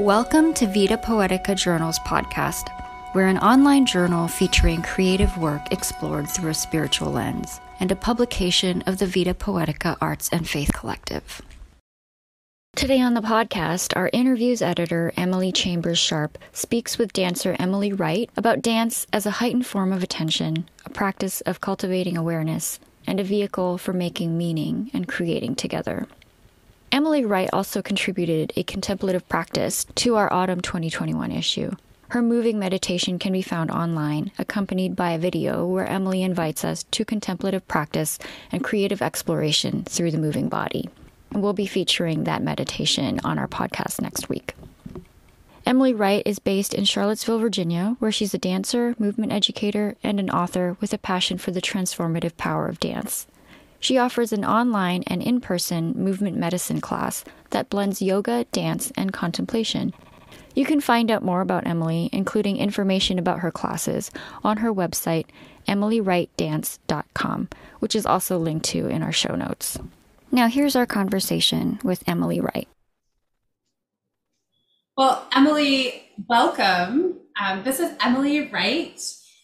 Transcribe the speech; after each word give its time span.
Welcome 0.00 0.54
to 0.54 0.66
Vita 0.66 0.96
Poetica 0.96 1.54
Journals 1.54 1.98
podcast. 1.98 2.72
We're 3.14 3.26
an 3.26 3.36
online 3.36 3.84
journal 3.84 4.28
featuring 4.28 4.80
creative 4.80 5.36
work 5.36 5.70
explored 5.72 6.26
through 6.26 6.52
a 6.52 6.54
spiritual 6.54 7.12
lens 7.12 7.60
and 7.80 7.92
a 7.92 7.96
publication 7.96 8.80
of 8.86 8.96
the 8.96 9.06
Vita 9.06 9.34
Poetica 9.34 9.98
Arts 10.00 10.30
and 10.32 10.48
Faith 10.48 10.72
Collective. 10.72 11.42
Today 12.76 13.02
on 13.02 13.12
the 13.12 13.20
podcast, 13.20 13.94
our 13.94 14.08
interviews 14.14 14.62
editor, 14.62 15.12
Emily 15.18 15.52
Chambers 15.52 15.98
Sharp, 15.98 16.38
speaks 16.50 16.96
with 16.96 17.12
dancer 17.12 17.54
Emily 17.58 17.92
Wright 17.92 18.30
about 18.38 18.62
dance 18.62 19.06
as 19.12 19.26
a 19.26 19.32
heightened 19.32 19.66
form 19.66 19.92
of 19.92 20.02
attention, 20.02 20.66
a 20.86 20.88
practice 20.88 21.42
of 21.42 21.60
cultivating 21.60 22.16
awareness, 22.16 22.80
and 23.06 23.20
a 23.20 23.24
vehicle 23.24 23.76
for 23.76 23.92
making 23.92 24.38
meaning 24.38 24.90
and 24.94 25.06
creating 25.06 25.56
together. 25.56 26.06
Emily 26.92 27.24
Wright 27.24 27.48
also 27.52 27.82
contributed 27.82 28.52
a 28.56 28.64
contemplative 28.64 29.28
practice 29.28 29.86
to 29.94 30.16
our 30.16 30.32
autumn 30.32 30.60
2021 30.60 31.30
issue. 31.30 31.70
Her 32.08 32.20
moving 32.20 32.58
meditation 32.58 33.20
can 33.20 33.32
be 33.32 33.42
found 33.42 33.70
online, 33.70 34.32
accompanied 34.40 34.96
by 34.96 35.12
a 35.12 35.18
video 35.18 35.64
where 35.64 35.86
Emily 35.86 36.24
invites 36.24 36.64
us 36.64 36.82
to 36.90 37.04
contemplative 37.04 37.66
practice 37.68 38.18
and 38.50 38.64
creative 38.64 39.00
exploration 39.00 39.84
through 39.84 40.10
the 40.10 40.18
moving 40.18 40.48
body. 40.48 40.90
And 41.30 41.44
we'll 41.44 41.52
be 41.52 41.66
featuring 41.66 42.24
that 42.24 42.42
meditation 42.42 43.20
on 43.22 43.38
our 43.38 43.46
podcast 43.46 44.00
next 44.00 44.28
week. 44.28 44.54
Emily 45.64 45.94
Wright 45.94 46.24
is 46.26 46.40
based 46.40 46.74
in 46.74 46.84
Charlottesville, 46.84 47.38
Virginia, 47.38 47.94
where 48.00 48.10
she's 48.10 48.34
a 48.34 48.38
dancer, 48.38 48.96
movement 48.98 49.30
educator, 49.30 49.94
and 50.02 50.18
an 50.18 50.28
author 50.28 50.76
with 50.80 50.92
a 50.92 50.98
passion 50.98 51.38
for 51.38 51.52
the 51.52 51.62
transformative 51.62 52.36
power 52.36 52.66
of 52.66 52.80
dance. 52.80 53.28
She 53.80 53.96
offers 53.96 54.32
an 54.32 54.44
online 54.44 55.02
and 55.06 55.22
in 55.22 55.40
person 55.40 55.94
movement 55.96 56.36
medicine 56.36 56.80
class 56.80 57.24
that 57.50 57.70
blends 57.70 58.02
yoga, 58.02 58.44
dance, 58.52 58.92
and 58.96 59.12
contemplation. 59.12 59.94
You 60.54 60.66
can 60.66 60.80
find 60.80 61.10
out 61.10 61.22
more 61.22 61.40
about 61.40 61.66
Emily, 61.66 62.10
including 62.12 62.58
information 62.58 63.18
about 63.18 63.40
her 63.40 63.50
classes, 63.50 64.10
on 64.44 64.58
her 64.58 64.72
website, 64.72 65.26
emilywrightdance.com, 65.66 67.48
which 67.78 67.94
is 67.94 68.04
also 68.04 68.38
linked 68.38 68.66
to 68.66 68.86
in 68.86 69.02
our 69.02 69.12
show 69.12 69.34
notes. 69.34 69.78
Now, 70.30 70.48
here's 70.48 70.76
our 70.76 70.86
conversation 70.86 71.78
with 71.82 72.06
Emily 72.06 72.40
Wright. 72.40 72.68
Well, 74.96 75.26
Emily, 75.34 76.02
welcome. 76.28 77.18
Um, 77.40 77.64
this 77.64 77.80
is 77.80 77.96
Emily 78.00 78.48
Wright. 78.48 79.00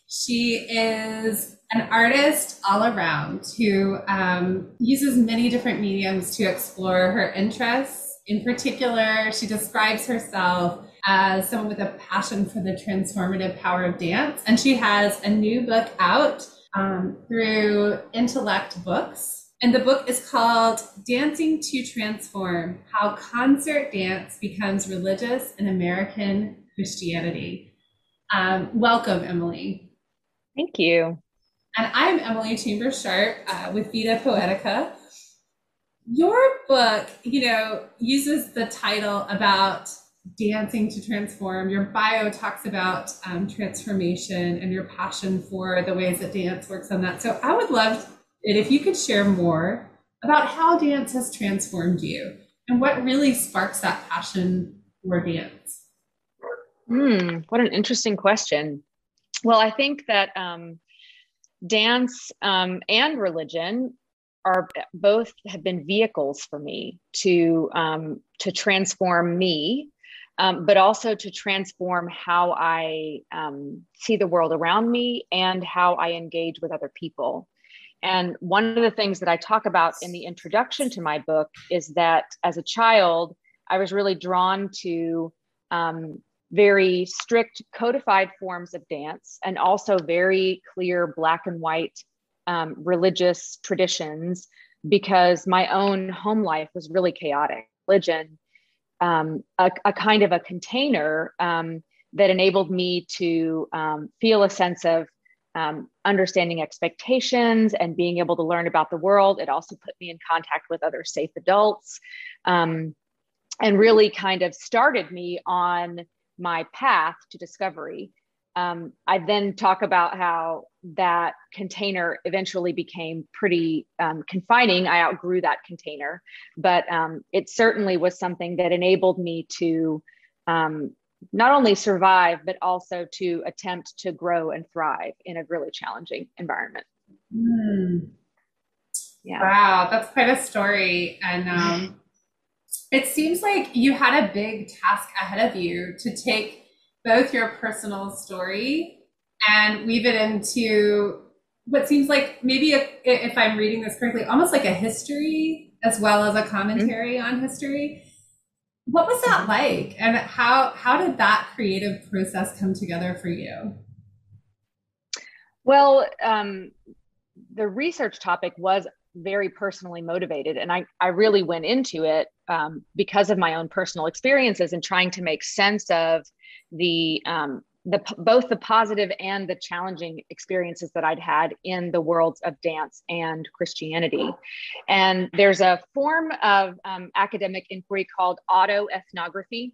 She 0.09 0.67
is 0.69 1.56
an 1.73 1.89
artist 1.91 2.61
all 2.69 2.85
around 2.85 3.45
who 3.59 3.99
um, 4.09 4.71
uses 4.79 5.17
many 5.17 5.49
different 5.49 5.81
mediums 5.81 6.37
to 6.37 6.45
explore 6.45 7.11
her 7.13 7.33
interests. 7.33 8.21
In 8.27 8.45
particular, 8.45 9.33
she 9.33 9.47
describes 9.47 10.07
herself 10.07 10.85
as 11.07 11.49
someone 11.49 11.69
with 11.69 11.79
a 11.79 11.97
passion 11.99 12.45
for 12.47 12.61
the 12.61 12.79
transformative 12.87 13.61
power 13.61 13.85
of 13.85 13.99
dance. 13.99 14.43
And 14.47 14.59
she 14.59 14.75
has 14.75 15.23
a 15.23 15.31
new 15.31 15.63
book 15.63 15.91
out 15.99 16.47
um, 16.75 17.17
through 17.29 18.01
Intellect 18.13 18.83
Books. 18.85 19.53
And 19.63 19.75
the 19.75 19.79
book 19.79 20.09
is 20.09 20.29
called 20.29 20.83
Dancing 21.09 21.61
to 21.63 21.85
Transform 21.85 22.81
How 22.93 23.17
Concert 23.17 23.91
Dance 23.93 24.37
Becomes 24.41 24.89
Religious 24.89 25.55
in 25.59 25.69
American 25.69 26.65
Christianity. 26.75 27.73
Um, 28.35 28.71
welcome, 28.75 29.25
Emily. 29.25 29.93
Thank 30.57 30.79
you. 30.79 31.19
And 31.79 31.91
I'm 31.93 32.19
Emily 32.21 32.57
Chambers 32.57 33.03
Sharp 33.03 33.37
uh, 33.47 33.71
with 33.71 33.93
Vita 33.93 34.19
Poetica. 34.25 34.93
Your 36.07 36.39
book, 36.69 37.07
you 37.23 37.47
know, 37.47 37.85
uses 37.99 38.55
the 38.55 38.65
title 38.65 39.27
about 39.29 39.91
dancing 40.39 40.89
to 40.91 41.07
transform. 41.07 41.69
Your 41.69 41.85
bio 41.85 42.31
talks 42.31 42.65
about 42.65 43.13
um, 43.27 43.47
transformation 43.47 44.57
and 44.57 44.73
your 44.73 44.85
passion 44.85 45.43
for 45.43 45.83
the 45.83 45.93
ways 45.93 46.21
that 46.21 46.33
dance 46.33 46.67
works 46.71 46.91
on 46.91 47.03
that. 47.03 47.21
So 47.21 47.39
I 47.43 47.55
would 47.55 47.69
love 47.69 48.11
it 48.43 48.57
if 48.57 48.71
you 48.71 48.81
could 48.81 48.97
share 48.97 49.25
more 49.25 49.91
about 50.25 50.49
how 50.49 50.79
dance 50.79 51.13
has 51.13 51.31
transformed 51.31 52.01
you 52.01 52.39
and 52.69 52.81
what 52.81 53.05
really 53.05 53.35
sparks 53.35 53.81
that 53.81 54.09
passion 54.09 54.81
for 55.03 55.21
dance. 55.21 55.83
Hmm, 56.89 57.41
what 57.51 57.61
an 57.61 57.67
interesting 57.67 58.17
question. 58.17 58.83
Well, 59.45 59.61
I 59.61 59.71
think 59.71 60.05
that 60.09 60.31
um, 60.37 60.79
dance 61.65 62.31
um, 62.43 62.81
and 62.89 63.19
religion 63.19 63.95
are 64.45 64.69
both 64.95 65.33
have 65.49 65.63
been 65.63 65.87
vehicles 65.87 66.43
for 66.43 66.59
me 66.59 67.01
to 67.13 67.69
um, 67.75 68.21
to 68.41 68.53
transform 68.53 69.37
me, 69.37 69.89
um, 70.39 70.67
but 70.67 70.77
also 70.77 71.15
to 71.15 71.31
transform 71.31 72.09
how 72.09 72.53
I 72.53 73.21
um, 73.33 73.83
see 73.95 74.17
the 74.17 74.29
world 74.29 74.53
around 74.53 74.91
me 74.91 75.27
and 75.33 75.65
how 75.65 75.95
I 75.95 76.13
engage 76.13 76.61
with 76.61 76.71
other 76.71 76.91
people. 76.95 77.49
And 78.03 78.37
one 78.41 78.77
of 78.77 78.83
the 78.83 78.91
things 78.91 79.19
that 79.21 79.29
I 79.29 79.37
talk 79.37 79.67
about 79.67 79.95
in 80.03 80.13
the 80.13 80.27
introduction 80.27 80.91
to 80.91 81.01
my 81.01 81.19
book 81.19 81.49
is 81.71 81.89
that 81.95 82.27
as 82.45 82.57
a 82.57 82.63
child, 82.63 83.35
I 83.69 83.79
was 83.79 83.93
really 83.93 84.15
drawn 84.15 84.71
to 84.83 85.33
um, 85.73 86.23
very 86.53 87.07
strict 87.07 87.63
codified 87.75 88.31
forms 88.39 88.75
of 88.75 88.87
dance 88.89 89.39
and 89.45 89.59
also 89.59 89.99
very 89.99 90.63
clear 90.75 91.13
black 91.17 91.43
and 91.47 91.61
white 91.61 91.99
um, 92.47 92.75
religious 92.79 93.59
traditions 93.63 94.47
because 94.89 95.47
my 95.47 95.67
own 95.69 96.09
home 96.09 96.45
life 96.45 96.69
was 96.75 96.91
really 96.91 97.13
chaotic. 97.13 97.69
Religion 97.89 98.39
um, 99.01 99.43
a, 99.59 99.71
a, 99.85 99.93
kind 99.93 100.23
of 100.23 100.33
a 100.33 100.41
container 100.41 101.35
um, 101.39 101.83
that 102.15 102.31
enabled 102.31 102.71
me 102.71 103.07
to 103.17 103.69
um, 103.73 104.09
feel 104.21 104.43
a 104.43 104.51
sense 104.51 104.85
of 104.85 105.07
um, 105.55 105.89
understanding 106.05 106.61
expectations 106.61 107.75
and 107.75 107.97
being 107.97 108.19
able 108.19 108.37
to 108.37 108.43
learn 108.43 108.67
about 108.67 108.91
the 108.91 108.97
world. 108.97 109.41
It 109.41 109.49
also 109.49 109.77
put 109.77 109.95
me 110.01 110.11
in 110.11 110.19
contact 110.31 110.67
with 110.69 110.83
other 110.83 111.03
safe 111.05 111.31
adults 111.37 111.99
um, 112.45 112.95
and 113.61 113.79
really 113.79 114.11
kind 114.11 114.43
of 114.43 114.55
started 114.55 115.11
me 115.11 115.41
on 115.47 116.01
my 116.39 116.67
path 116.73 117.17
to 117.31 117.39
discovery. 117.39 118.11
Um, 118.55 118.93
I 119.07 119.19
then 119.19 119.55
talk 119.55 119.83
about 119.83 120.17
how 120.17 120.65
that 120.95 121.35
container 121.53 122.19
eventually 122.25 122.73
became 122.73 123.29
pretty 123.35 123.87
um, 123.99 124.23
confining. 124.29 124.87
I 124.87 125.03
outgrew 125.03 125.43
that 125.43 125.59
container, 125.67 126.23
but 126.57 126.91
um, 126.91 127.23
it 127.33 127.51
certainly 127.51 127.99
was 127.99 128.19
something 128.19 128.57
that 128.57 128.73
enabled 128.73 129.19
me 129.19 129.47
to 129.59 130.03
um, 130.47 130.93
not 131.33 131.53
only 131.53 131.75
survive, 131.75 132.41
but 132.47 132.57
also 132.63 133.07
to 133.13 133.43
attempt 133.47 133.99
to 133.99 134.13
grow 134.13 134.51
and 134.51 134.65
thrive 134.73 135.13
in 135.25 135.37
a 135.37 135.45
really 135.49 135.71
challenging 135.71 136.29
environment. 136.39 136.87
Mm. 137.35 138.09
Yeah. 139.23 139.41
Wow, 139.41 139.89
that's 139.91 140.13
quite 140.13 140.29
a 140.29 140.41
story. 140.41 141.19
And 141.23 141.49
um, 141.49 142.01
it 142.93 143.07
seems 143.07 143.43
like 143.43 143.75
you 143.75 143.93
had 143.93 144.25
a 144.25 144.33
big 144.33 144.69
task 144.69 145.09
ahead 145.21 145.51
of 145.51 145.57
you 145.57 145.95
to 145.99 146.17
take 146.17 146.67
both 147.05 147.33
your 147.33 147.49
personal 147.61 148.11
story 148.11 148.99
and 149.49 149.87
weave 149.87 150.07
it 150.07 150.15
into 150.15 151.23
what 151.65 151.89
seems 151.89 152.09
like 152.09 152.43
maybe 152.43 152.75
a, 152.75 152.89
if 153.05 153.37
I'm 153.37 153.57
reading 153.57 153.83
this 153.83 153.99
correctly, 153.99 154.25
almost 154.25 154.53
like 154.53 154.65
a 154.65 154.73
history 154.73 155.75
as 155.83 156.01
well 156.01 156.25
as 156.25 156.35
a 156.35 156.49
commentary 156.49 157.17
mm-hmm. 157.17 157.35
on 157.35 157.41
history. 157.41 158.03
What 158.85 159.07
was 159.07 159.21
that 159.25 159.49
like, 159.49 159.97
and 159.99 160.17
how 160.17 160.73
how 160.77 161.05
did 161.05 161.19
that 161.19 161.49
creative 161.57 162.09
process 162.09 162.57
come 162.61 162.73
together 162.73 163.19
for 163.21 163.29
you? 163.29 163.75
Well, 165.65 166.07
um, 166.23 166.71
the 167.53 167.67
research 167.67 168.21
topic 168.21 168.53
was 168.57 168.87
very 169.17 169.49
personally 169.49 170.03
motivated 170.03 170.59
and 170.59 170.71
i, 170.71 170.85
I 171.01 171.09
really 171.09 171.43
went 171.43 171.65
into 171.65 172.05
it 172.05 172.29
um, 172.49 172.85
because 172.95 173.31
of 173.31 173.39
my 173.39 173.55
own 173.55 173.69
personal 173.69 174.07
experiences 174.07 174.73
and 174.73 174.83
trying 174.83 175.11
to 175.13 175.23
make 175.23 175.43
sense 175.43 175.91
of 175.91 176.25
the 176.73 177.23
um, 177.27 177.63
the 177.87 178.03
both 178.19 178.49
the 178.49 178.57
positive 178.57 179.11
and 179.21 179.49
the 179.49 179.55
challenging 179.55 180.21
experiences 180.29 180.91
that 180.95 181.05
I'd 181.05 181.21
had 181.21 181.55
in 181.63 181.93
the 181.93 182.01
worlds 182.01 182.41
of 182.45 182.61
dance 182.61 183.03
and 183.09 183.49
Christianity. 183.55 184.29
And 184.89 185.31
there's 185.33 185.61
a 185.61 185.81
form 185.95 186.33
of 186.43 186.75
um, 186.85 187.11
academic 187.15 187.67
inquiry 187.71 188.05
called 188.05 188.41
autoethnography. 188.51 189.73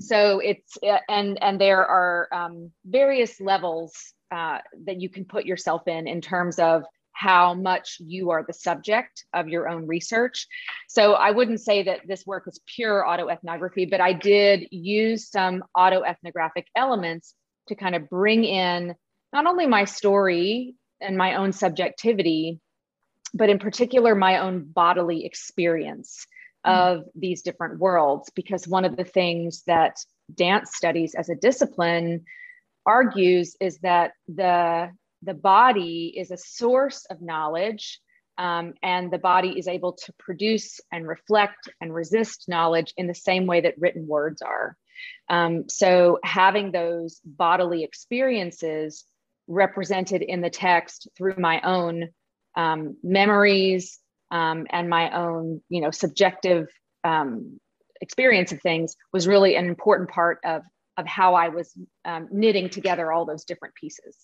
So 0.00 0.40
it's 0.40 0.76
and 1.08 1.40
and 1.42 1.60
there 1.60 1.86
are 1.86 2.28
um, 2.32 2.72
various 2.84 3.40
levels 3.40 3.92
uh, 4.32 4.58
that 4.84 5.00
you 5.00 5.08
can 5.08 5.24
put 5.24 5.44
yourself 5.44 5.86
in 5.86 6.08
in 6.08 6.20
terms 6.20 6.58
of 6.58 6.82
how 7.22 7.54
much 7.54 7.98
you 8.00 8.30
are 8.30 8.44
the 8.44 8.52
subject 8.52 9.24
of 9.32 9.48
your 9.48 9.68
own 9.68 9.86
research. 9.86 10.48
So 10.88 11.12
I 11.12 11.30
wouldn't 11.30 11.60
say 11.60 11.84
that 11.84 12.00
this 12.08 12.26
work 12.26 12.44
is 12.48 12.60
pure 12.66 13.04
autoethnography, 13.06 13.88
but 13.88 14.00
I 14.00 14.12
did 14.12 14.66
use 14.72 15.30
some 15.30 15.62
autoethnographic 15.76 16.64
elements 16.74 17.34
to 17.68 17.76
kind 17.76 17.94
of 17.94 18.10
bring 18.10 18.42
in 18.44 18.96
not 19.32 19.46
only 19.46 19.66
my 19.66 19.84
story 19.84 20.74
and 21.00 21.16
my 21.16 21.36
own 21.36 21.52
subjectivity, 21.52 22.58
but 23.32 23.48
in 23.48 23.60
particular 23.60 24.16
my 24.16 24.38
own 24.38 24.64
bodily 24.64 25.24
experience 25.24 26.26
mm-hmm. 26.66 26.76
of 26.76 27.04
these 27.14 27.42
different 27.42 27.78
worlds. 27.78 28.30
Because 28.34 28.66
one 28.66 28.84
of 28.84 28.96
the 28.96 29.04
things 29.04 29.62
that 29.68 29.96
dance 30.34 30.72
studies 30.74 31.14
as 31.14 31.28
a 31.28 31.36
discipline 31.36 32.24
argues 32.84 33.56
is 33.60 33.78
that 33.78 34.10
the 34.26 34.90
the 35.22 35.34
body 35.34 36.12
is 36.16 36.30
a 36.30 36.36
source 36.36 37.04
of 37.10 37.20
knowledge 37.20 38.00
um, 38.38 38.74
and 38.82 39.10
the 39.10 39.18
body 39.18 39.58
is 39.58 39.68
able 39.68 39.92
to 39.92 40.12
produce 40.18 40.80
and 40.90 41.06
reflect 41.06 41.68
and 41.80 41.94
resist 41.94 42.48
knowledge 42.48 42.94
in 42.96 43.06
the 43.06 43.14
same 43.14 43.46
way 43.46 43.60
that 43.60 43.78
written 43.78 44.06
words 44.06 44.42
are 44.42 44.76
um, 45.28 45.68
so 45.68 46.18
having 46.24 46.72
those 46.72 47.20
bodily 47.24 47.84
experiences 47.84 49.04
represented 49.48 50.22
in 50.22 50.40
the 50.40 50.50
text 50.50 51.08
through 51.16 51.36
my 51.38 51.60
own 51.62 52.08
um, 52.56 52.96
memories 53.02 53.98
um, 54.30 54.66
and 54.70 54.88
my 54.88 55.10
own 55.10 55.60
you 55.68 55.80
know 55.80 55.90
subjective 55.90 56.68
um, 57.04 57.60
experience 58.00 58.52
of 58.52 58.60
things 58.60 58.96
was 59.12 59.28
really 59.28 59.56
an 59.56 59.66
important 59.66 60.10
part 60.10 60.38
of 60.44 60.62
of 60.98 61.06
how 61.06 61.34
I 61.34 61.48
was 61.48 61.72
um, 62.04 62.28
knitting 62.30 62.68
together 62.68 63.10
all 63.10 63.24
those 63.24 63.44
different 63.44 63.74
pieces. 63.74 64.16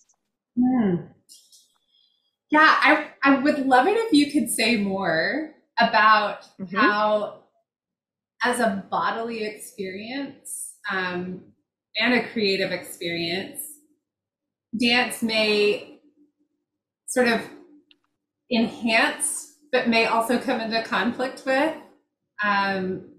Mm. 0.59 1.09
Yeah, 2.51 2.77
I 2.81 3.09
I 3.23 3.39
would 3.39 3.67
love 3.67 3.87
it 3.87 3.97
if 3.97 4.13
you 4.13 4.31
could 4.33 4.51
say 4.51 4.77
more 4.77 5.55
about 5.79 6.43
mm-hmm. 6.59 6.77
how, 6.77 7.41
as 8.43 8.59
a 8.61 8.85
bodily 8.91 9.45
experience 9.45 10.75
um, 10.91 11.43
and 11.97 12.15
a 12.15 12.29
creative 12.29 12.73
experience, 12.73 13.61
dance 14.79 15.23
may 15.23 16.01
sort 17.07 17.29
of 17.29 17.43
enhance, 18.51 19.57
but 19.71 19.89
may 19.89 20.07
also 20.07 20.39
come 20.39 20.61
into 20.61 20.83
conflict 20.83 21.43
with. 21.45 21.75
Um, 22.45 23.11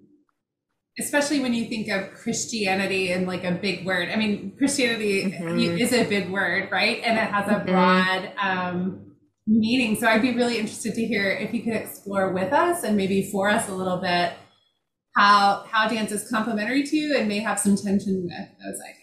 especially 1.00 1.40
when 1.40 1.54
you 1.54 1.66
think 1.66 1.88
of 1.88 2.14
Christianity 2.14 3.12
and 3.12 3.26
like 3.26 3.44
a 3.44 3.52
big 3.52 3.86
word. 3.86 4.10
I 4.10 4.16
mean, 4.16 4.54
Christianity 4.58 5.32
mm-hmm. 5.32 5.78
is 5.78 5.94
a 5.94 6.04
big 6.04 6.30
word, 6.30 6.70
right? 6.72 7.02
And 7.04 7.18
it 7.18 7.32
has 7.32 7.48
a 7.48 7.56
mm-hmm. 7.56 7.72
broad 7.72 8.32
um, 8.42 9.16
meaning. 9.48 9.96
So 9.96 10.08
I'd 10.08 10.22
be 10.22 10.36
really 10.36 10.58
interested 10.58 10.94
to 10.96 11.06
hear 11.06 11.32
if 11.32 11.54
you 11.54 11.64
could 11.64 11.74
explore 11.74 12.34
with 12.34 12.54
us 12.54 12.84
and 12.84 12.98
maybe 12.98 13.32
for 13.32 13.50
us 13.50 13.70
a 13.70 13.74
little 13.74 13.98
bit 13.98 14.34
how 15.16 15.66
how 15.70 15.88
dance 15.88 16.12
is 16.12 16.30
complementary 16.30 16.84
to 16.84 16.96
you 16.96 17.18
and 17.18 17.28
may 17.28 17.40
have 17.40 17.60
some 17.60 17.76
tension 17.76 18.24
with 18.24 18.32
those 18.64 18.80
ideas. 18.82 19.00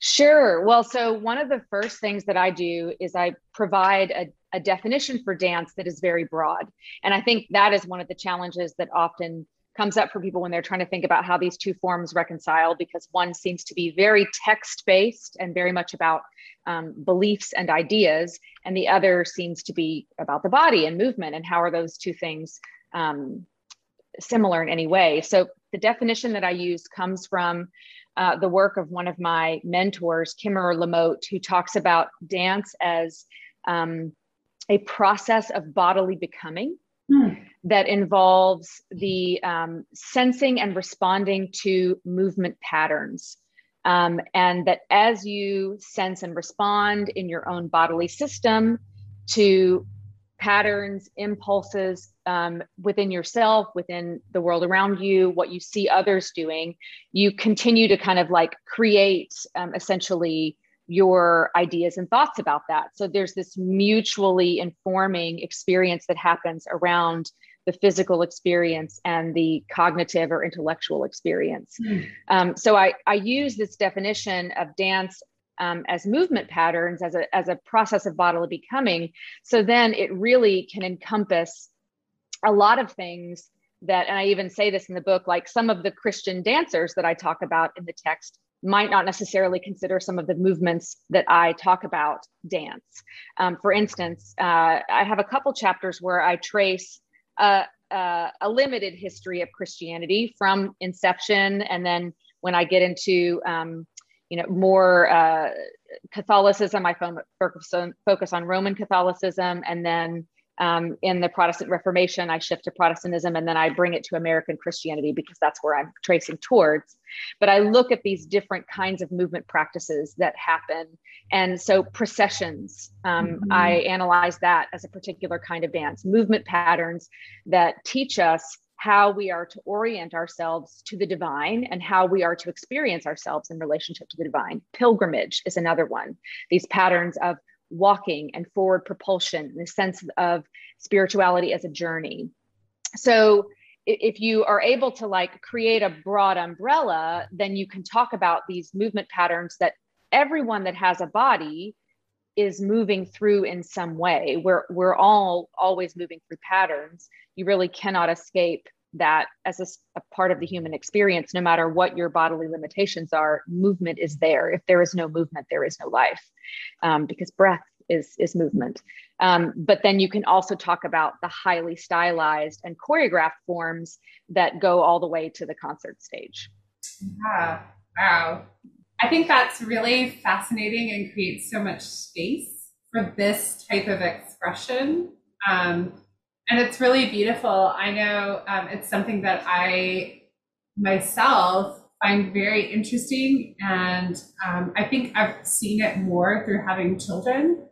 Sure. 0.00 0.64
Well, 0.64 0.82
so 0.84 1.12
one 1.14 1.38
of 1.38 1.48
the 1.48 1.62
first 1.70 1.98
things 2.00 2.24
that 2.24 2.36
I 2.36 2.50
do 2.50 2.92
is 3.00 3.14
I 3.14 3.34
provide 3.54 4.10
a, 4.10 4.26
a 4.52 4.60
definition 4.60 5.22
for 5.24 5.34
dance 5.34 5.72
that 5.76 5.86
is 5.86 6.00
very 6.00 6.24
broad. 6.24 6.66
And 7.02 7.14
I 7.14 7.20
think 7.22 7.46
that 7.50 7.72
is 7.72 7.86
one 7.86 8.00
of 8.00 8.08
the 8.08 8.14
challenges 8.14 8.74
that 8.78 8.88
often 8.94 9.46
comes 9.76 9.96
up 9.96 10.10
for 10.10 10.20
people 10.20 10.40
when 10.40 10.50
they're 10.50 10.62
trying 10.62 10.80
to 10.80 10.86
think 10.86 11.04
about 11.04 11.24
how 11.24 11.36
these 11.36 11.56
two 11.56 11.74
forms 11.74 12.14
reconcile 12.14 12.74
because 12.74 13.08
one 13.12 13.34
seems 13.34 13.64
to 13.64 13.74
be 13.74 13.94
very 13.96 14.26
text 14.44 14.84
based 14.86 15.36
and 15.40 15.54
very 15.54 15.72
much 15.72 15.94
about 15.94 16.22
um, 16.66 16.94
beliefs 17.04 17.52
and 17.52 17.70
ideas 17.70 18.38
and 18.64 18.76
the 18.76 18.88
other 18.88 19.24
seems 19.24 19.62
to 19.64 19.72
be 19.72 20.06
about 20.18 20.42
the 20.42 20.48
body 20.48 20.86
and 20.86 20.96
movement 20.96 21.34
and 21.34 21.44
how 21.44 21.60
are 21.60 21.70
those 21.70 21.96
two 21.96 22.14
things 22.14 22.60
um, 22.94 23.44
similar 24.20 24.62
in 24.62 24.68
any 24.68 24.86
way 24.86 25.20
so 25.20 25.48
the 25.72 25.78
definition 25.78 26.32
that 26.32 26.44
i 26.44 26.50
use 26.50 26.86
comes 26.86 27.26
from 27.26 27.68
uh, 28.16 28.36
the 28.36 28.48
work 28.48 28.76
of 28.76 28.90
one 28.90 29.08
of 29.08 29.18
my 29.18 29.60
mentors 29.64 30.36
Kimerer 30.36 30.78
LaMothe 30.78 31.24
who 31.28 31.40
talks 31.40 31.74
about 31.74 32.08
dance 32.24 32.72
as 32.80 33.24
um, 33.66 34.12
a 34.68 34.78
process 34.78 35.50
of 35.50 35.74
bodily 35.74 36.14
becoming 36.14 36.76
Hmm. 37.10 37.28
That 37.64 37.88
involves 37.88 38.82
the 38.90 39.42
um, 39.42 39.84
sensing 39.94 40.60
and 40.60 40.76
responding 40.76 41.48
to 41.62 42.00
movement 42.04 42.58
patterns. 42.60 43.38
Um, 43.86 44.20
and 44.32 44.66
that 44.66 44.80
as 44.90 45.26
you 45.26 45.76
sense 45.80 46.22
and 46.22 46.34
respond 46.34 47.10
in 47.10 47.28
your 47.28 47.48
own 47.48 47.68
bodily 47.68 48.08
system 48.08 48.78
to 49.32 49.86
patterns, 50.38 51.08
impulses 51.16 52.12
um, 52.26 52.62
within 52.80 53.10
yourself, 53.10 53.68
within 53.74 54.20
the 54.32 54.40
world 54.40 54.64
around 54.64 55.00
you, 55.00 55.30
what 55.30 55.50
you 55.50 55.60
see 55.60 55.88
others 55.88 56.32
doing, 56.34 56.76
you 57.12 57.32
continue 57.32 57.88
to 57.88 57.96
kind 57.96 58.18
of 58.18 58.30
like 58.30 58.54
create 58.66 59.32
um, 59.54 59.74
essentially 59.74 60.56
your 60.86 61.50
ideas 61.56 61.96
and 61.96 62.10
thoughts 62.10 62.38
about 62.38 62.62
that. 62.68 62.88
So 62.94 63.06
there's 63.06 63.32
this 63.34 63.56
mutually 63.56 64.58
informing 64.58 65.38
experience 65.38 66.04
that 66.08 66.18
happens 66.18 66.66
around 66.70 67.30
the 67.66 67.72
physical 67.72 68.22
experience 68.22 69.00
and 69.04 69.34
the 69.34 69.64
cognitive 69.70 70.30
or 70.30 70.44
intellectual 70.44 71.04
experience. 71.04 71.76
Mm. 71.80 72.08
Um, 72.28 72.56
so 72.56 72.76
I, 72.76 72.94
I 73.06 73.14
use 73.14 73.56
this 73.56 73.76
definition 73.76 74.52
of 74.52 74.76
dance 74.76 75.22
um, 75.58 75.84
as 75.88 76.06
movement 76.06 76.48
patterns, 76.48 77.02
as 77.02 77.14
a, 77.14 77.34
as 77.34 77.48
a 77.48 77.56
process 77.64 78.06
of 78.06 78.16
bodily 78.16 78.48
becoming. 78.48 79.12
So 79.44 79.62
then 79.62 79.94
it 79.94 80.12
really 80.12 80.68
can 80.72 80.82
encompass 80.82 81.70
a 82.44 82.52
lot 82.52 82.78
of 82.78 82.92
things 82.92 83.50
that, 83.82 84.08
and 84.08 84.18
I 84.18 84.26
even 84.26 84.50
say 84.50 84.70
this 84.70 84.88
in 84.88 84.94
the 84.94 85.00
book, 85.00 85.26
like 85.26 85.48
some 85.48 85.70
of 85.70 85.82
the 85.82 85.90
Christian 85.90 86.42
dancers 86.42 86.94
that 86.96 87.04
I 87.04 87.14
talk 87.14 87.42
about 87.42 87.70
in 87.76 87.84
the 87.84 87.92
text 87.92 88.38
might 88.62 88.90
not 88.90 89.04
necessarily 89.04 89.60
consider 89.60 90.00
some 90.00 90.18
of 90.18 90.26
the 90.26 90.34
movements 90.34 90.96
that 91.10 91.26
I 91.28 91.52
talk 91.52 91.84
about 91.84 92.20
dance. 92.48 92.82
Um, 93.36 93.58
for 93.60 93.72
instance, 93.72 94.34
uh, 94.40 94.80
I 94.88 95.04
have 95.04 95.18
a 95.18 95.24
couple 95.24 95.52
chapters 95.52 96.00
where 96.00 96.22
I 96.22 96.36
trace 96.36 97.00
a, 97.38 97.64
a, 97.90 98.28
a, 98.40 98.48
limited 98.48 98.94
history 98.94 99.40
of 99.40 99.48
Christianity 99.52 100.34
from 100.38 100.74
inception, 100.80 101.62
and 101.62 101.84
then 101.84 102.12
when 102.40 102.54
I 102.54 102.64
get 102.64 102.82
into 102.82 103.40
um, 103.46 103.86
you 104.28 104.38
know 104.38 104.46
more 104.48 105.10
uh, 105.10 105.50
Catholicism, 106.12 106.86
I 106.86 106.94
focus 107.38 107.72
on, 107.72 107.94
focus 108.04 108.32
on 108.32 108.44
Roman 108.44 108.74
Catholicism, 108.74 109.62
and 109.68 109.84
then 109.84 110.26
um, 110.58 110.96
in 111.02 111.20
the 111.20 111.28
Protestant 111.28 111.70
Reformation, 111.70 112.30
I 112.30 112.38
shift 112.38 112.64
to 112.64 112.70
Protestantism 112.70 113.36
and 113.36 113.46
then 113.46 113.56
I 113.56 113.70
bring 113.70 113.94
it 113.94 114.04
to 114.04 114.16
American 114.16 114.56
Christianity 114.56 115.12
because 115.12 115.36
that's 115.40 115.62
where 115.62 115.76
I'm 115.76 115.92
tracing 116.02 116.38
towards. 116.38 116.96
But 117.40 117.48
I 117.48 117.58
look 117.58 117.90
at 117.90 118.02
these 118.02 118.26
different 118.26 118.66
kinds 118.68 119.02
of 119.02 119.10
movement 119.10 119.46
practices 119.48 120.14
that 120.18 120.34
happen. 120.36 120.86
And 121.32 121.60
so, 121.60 121.82
processions, 121.82 122.90
um, 123.04 123.26
mm-hmm. 123.26 123.52
I 123.52 123.70
analyze 123.80 124.38
that 124.38 124.68
as 124.72 124.84
a 124.84 124.88
particular 124.88 125.38
kind 125.38 125.64
of 125.64 125.72
dance, 125.72 126.04
movement 126.04 126.44
patterns 126.44 127.08
that 127.46 127.76
teach 127.84 128.18
us 128.18 128.58
how 128.76 129.10
we 129.10 129.30
are 129.30 129.46
to 129.46 129.60
orient 129.64 130.14
ourselves 130.14 130.82
to 130.86 130.96
the 130.96 131.06
divine 131.06 131.64
and 131.70 131.82
how 131.82 132.06
we 132.06 132.22
are 132.22 132.36
to 132.36 132.50
experience 132.50 133.06
ourselves 133.06 133.50
in 133.50 133.58
relationship 133.58 134.08
to 134.10 134.16
the 134.18 134.24
divine. 134.24 134.60
Pilgrimage 134.74 135.42
is 135.46 135.56
another 135.56 135.86
one. 135.86 136.16
These 136.50 136.66
patterns 136.66 137.16
of 137.22 137.36
walking 137.74 138.30
and 138.34 138.46
forward 138.54 138.84
propulsion 138.84 139.54
the 139.56 139.66
sense 139.66 140.04
of 140.16 140.44
spirituality 140.78 141.52
as 141.52 141.64
a 141.64 141.68
journey. 141.68 142.30
So 142.96 143.48
if 143.86 144.20
you 144.20 144.44
are 144.44 144.60
able 144.60 144.92
to 144.92 145.06
like 145.06 145.42
create 145.42 145.82
a 145.82 145.94
broad 146.04 146.36
umbrella, 146.36 147.28
then 147.32 147.56
you 147.56 147.66
can 147.66 147.82
talk 147.82 148.12
about 148.12 148.42
these 148.48 148.72
movement 148.74 149.08
patterns 149.08 149.56
that 149.60 149.74
everyone 150.12 150.64
that 150.64 150.76
has 150.76 151.00
a 151.00 151.06
body 151.06 151.74
is 152.36 152.60
moving 152.60 153.06
through 153.06 153.44
in 153.44 153.62
some 153.62 153.96
way. 153.96 154.40
We're 154.42 154.64
we're 154.70 154.94
all 154.94 155.50
always 155.58 155.96
moving 155.96 156.20
through 156.26 156.38
patterns. 156.48 157.08
You 157.36 157.44
really 157.44 157.68
cannot 157.68 158.10
escape 158.10 158.66
that 158.94 159.26
as 159.44 159.60
a, 159.60 159.98
a, 159.98 160.02
part 160.14 160.30
of 160.30 160.40
the 160.40 160.46
human 160.46 160.74
experience 160.74 161.34
no 161.34 161.40
matter 161.40 161.68
what 161.68 161.96
your 161.96 162.08
bodily 162.08 162.48
limitations 162.48 163.12
are 163.12 163.42
movement 163.48 163.98
is 163.98 164.16
there. 164.18 164.50
If 164.50 164.62
there 164.66 164.82
is 164.82 164.94
no 164.94 165.08
movement 165.08 165.46
there 165.50 165.64
is 165.64 165.76
no 165.80 165.88
life 165.88 166.22
um, 166.82 167.06
because 167.06 167.30
breath 167.30 167.64
is 167.88 168.14
is 168.18 168.34
movement. 168.34 168.82
Um, 169.20 169.52
but 169.56 169.80
then 169.82 170.00
you 170.00 170.08
can 170.08 170.24
also 170.24 170.54
talk 170.54 170.84
about 170.84 171.14
the 171.22 171.28
highly 171.28 171.76
stylized 171.76 172.60
and 172.64 172.76
choreographed 172.78 173.42
forms 173.46 173.98
that 174.30 174.60
go 174.60 174.80
all 174.80 175.00
the 175.00 175.06
way 175.06 175.28
to 175.30 175.46
the 175.46 175.54
concert 175.54 176.02
stage. 176.02 176.50
Yeah 177.00 177.60
wow. 177.96 178.46
I 179.00 179.08
think 179.08 179.28
that's 179.28 179.60
really 179.60 180.10
fascinating 180.22 180.90
and 180.90 181.12
creates 181.12 181.50
so 181.50 181.62
much 181.62 181.82
space 181.82 182.70
for 182.92 183.12
this 183.16 183.66
type 183.70 183.88
of 183.88 184.00
expression. 184.00 185.10
Um, 185.50 185.92
and 186.48 186.60
it's 186.60 186.80
really 186.80 187.10
beautiful. 187.10 187.72
I 187.76 187.90
know 187.90 188.42
um, 188.46 188.68
it's 188.68 188.88
something 188.88 189.22
that 189.22 189.44
I 189.46 190.22
myself 190.76 191.80
find 192.02 192.32
very 192.32 192.72
interesting, 192.72 193.56
and 193.60 194.22
um, 194.46 194.72
I 194.76 194.84
think 194.84 195.16
I've 195.16 195.46
seen 195.46 195.82
it 195.82 195.98
more 195.98 196.44
through 196.44 196.66
having 196.66 196.98
children. 196.98 197.68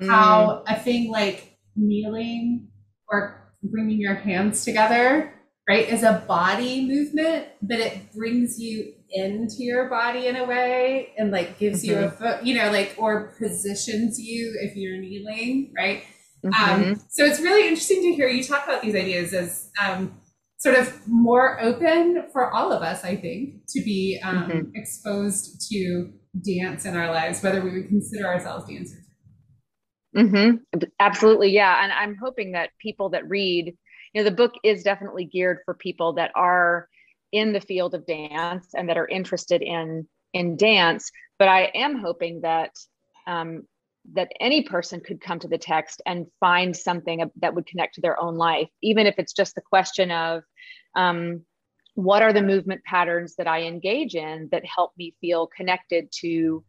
Mm. 0.00 0.08
How 0.08 0.64
a 0.66 0.76
thing 0.76 1.10
like 1.10 1.58
kneeling 1.76 2.68
or 3.08 3.52
bringing 3.62 4.00
your 4.00 4.14
hands 4.14 4.64
together, 4.64 5.34
right, 5.68 5.88
is 5.88 6.02
a 6.02 6.24
body 6.26 6.86
movement, 6.86 7.46
but 7.60 7.78
it 7.78 8.12
brings 8.14 8.58
you 8.58 8.94
into 9.10 9.56
your 9.64 9.88
body 9.88 10.26
in 10.26 10.36
a 10.36 10.44
way 10.44 11.12
and 11.16 11.30
like 11.30 11.58
gives 11.58 11.82
mm-hmm. 11.82 12.00
you 12.00 12.06
a 12.06 12.10
foot, 12.10 12.44
you 12.44 12.54
know, 12.54 12.70
like 12.70 12.94
or 12.98 13.34
positions 13.38 14.18
you 14.18 14.56
if 14.60 14.76
you're 14.76 14.98
kneeling, 14.98 15.72
right? 15.76 16.04
Um, 16.48 16.80
mm-hmm. 16.80 16.92
Um, 16.92 17.02
so 17.08 17.24
it's 17.24 17.40
really 17.40 17.68
interesting 17.68 18.02
to 18.02 18.14
hear 18.14 18.28
you 18.28 18.42
talk 18.42 18.64
about 18.64 18.82
these 18.82 18.94
ideas 18.94 19.32
as 19.32 19.70
um, 19.82 20.20
sort 20.58 20.76
of 20.76 21.06
more 21.06 21.60
open 21.60 22.24
for 22.32 22.52
all 22.52 22.72
of 22.72 22.82
us, 22.82 23.04
I 23.04 23.16
think, 23.16 23.66
to 23.68 23.80
be 23.82 24.20
um, 24.22 24.44
mm-hmm. 24.44 24.74
exposed 24.74 25.68
to 25.70 26.12
dance 26.44 26.84
in 26.84 26.96
our 26.96 27.10
lives, 27.10 27.42
whether 27.42 27.62
we 27.62 27.70
would 27.72 27.88
consider 27.88 28.26
ourselves 28.26 28.68
dancers. 28.68 29.04
Mm-hmm. 30.16 30.56
Absolutely, 30.98 31.50
yeah. 31.50 31.82
And 31.82 31.92
I'm 31.92 32.16
hoping 32.16 32.52
that 32.52 32.70
people 32.80 33.10
that 33.10 33.28
read, 33.28 33.76
you 34.12 34.22
know, 34.22 34.28
the 34.28 34.34
book 34.34 34.54
is 34.64 34.82
definitely 34.82 35.26
geared 35.26 35.58
for 35.64 35.74
people 35.74 36.14
that 36.14 36.32
are 36.34 36.88
in 37.30 37.52
the 37.52 37.60
field 37.60 37.94
of 37.94 38.06
dance 38.06 38.68
and 38.74 38.88
that 38.88 38.96
are 38.96 39.06
interested 39.06 39.62
in 39.62 40.08
in 40.32 40.56
dance. 40.56 41.10
But 41.38 41.48
I 41.48 41.70
am 41.74 41.98
hoping 41.98 42.40
that 42.42 42.72
um, 43.26 43.62
that 44.14 44.32
any 44.40 44.62
person 44.62 45.00
could 45.00 45.20
come 45.20 45.38
to 45.38 45.48
the 45.48 45.58
text 45.58 46.00
and 46.06 46.26
find 46.40 46.76
something 46.76 47.30
that 47.40 47.54
would 47.54 47.66
connect 47.66 47.94
to 47.94 48.00
their 48.00 48.20
own 48.20 48.36
life, 48.36 48.68
even 48.82 49.06
if 49.06 49.14
it's 49.18 49.32
just 49.32 49.54
the 49.54 49.60
question 49.60 50.10
of 50.10 50.42
um, 50.94 51.42
what 51.94 52.22
are 52.22 52.32
the 52.32 52.42
movement 52.42 52.82
patterns 52.84 53.34
that 53.36 53.46
I 53.46 53.62
engage 53.62 54.14
in 54.14 54.48
that 54.52 54.64
help 54.64 54.92
me 54.96 55.14
feel 55.20 55.48
connected 55.48 56.08
to 56.20 56.64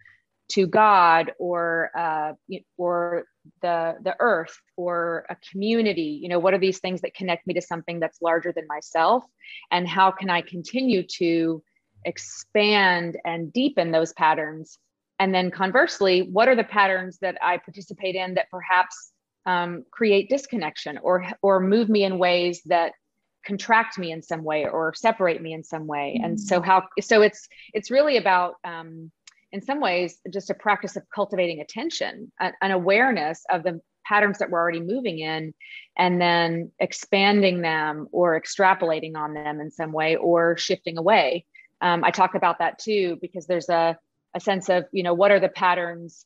to 0.50 0.66
God 0.66 1.32
or 1.38 1.92
uh, 1.96 2.34
or 2.78 3.26
the 3.62 3.96
the 4.04 4.16
earth 4.20 4.58
or 4.76 5.26
a 5.30 5.38
community. 5.52 6.20
You 6.22 6.30
know, 6.30 6.40
what 6.40 6.54
are 6.56 6.60
these 6.60 6.80
things 6.80 7.02
that 7.02 7.14
connect 7.14 7.46
me 7.46 7.54
to 7.54 7.62
something 7.62 8.00
that's 8.00 8.22
larger 8.22 8.52
than 8.52 8.66
myself, 8.68 9.24
and 9.72 9.88
how 9.88 10.12
can 10.12 10.30
I 10.30 10.42
continue 10.42 11.04
to 11.18 11.62
expand 12.06 13.18
and 13.26 13.54
deepen 13.54 13.92
those 13.92 14.14
patterns 14.14 14.80
and 15.20 15.34
then 15.34 15.52
conversely, 15.52 16.22
what 16.22 16.48
are 16.48 16.56
the 16.56 16.64
patterns 16.64 17.20
that 17.22 17.38
I 17.42 17.58
participate 17.58 18.16
in 18.16 18.36
that 18.36 18.50
perhaps 18.50 19.12
um, 19.46 19.84
create 19.92 20.30
disconnection 20.30 20.98
or 21.00 21.28
or 21.42 21.60
move 21.60 21.90
me 21.90 22.04
in 22.04 22.18
ways 22.18 22.62
that 22.66 22.94
contract 23.46 23.98
me 23.98 24.12
in 24.12 24.22
some 24.22 24.44
way 24.44 24.66
or 24.66 24.94
separate 24.94 25.42
me 25.42 25.54
in 25.54 25.64
some 25.64 25.88
way? 25.88 26.16
Mm-hmm. 26.16 26.26
And 26.26 26.40
so 26.40 26.62
how 26.62 26.84
so 27.02 27.22
it's 27.22 27.48
it's 27.74 27.92
really 27.92 28.18
about 28.18 28.56
um, 28.64 29.12
in 29.52 29.62
some 29.62 29.82
ways 29.82 30.18
just 30.32 30.50
a 30.50 30.54
practice 30.54 30.96
of 30.96 31.04
cultivating 31.14 31.60
attention, 31.60 32.32
an 32.40 32.72
awareness 32.72 33.44
of 33.50 33.64
the 33.64 33.82
patterns 34.06 34.40
that 34.40 34.50
we're 34.50 34.60
already 34.60 34.80
moving 34.80 35.20
in 35.20 35.54
and 35.98 36.20
then 36.20 36.72
expanding 36.80 37.62
them 37.62 38.08
or 38.12 38.40
extrapolating 38.40 39.16
on 39.16 39.34
them 39.34 39.60
in 39.60 39.70
some 39.70 39.92
way 39.92 40.16
or 40.16 40.58
shifting 40.58 40.98
away 40.98 41.46
um, 41.82 42.04
i 42.04 42.10
talk 42.10 42.34
about 42.34 42.58
that 42.58 42.80
too 42.80 43.20
because 43.22 43.46
there's 43.46 43.70
a 43.70 43.96
a 44.36 44.40
sense 44.40 44.70
of 44.70 44.86
you 44.92 45.04
know 45.04 45.14
what 45.14 45.32
are 45.32 45.40
the 45.40 45.50
patterns 45.50 46.26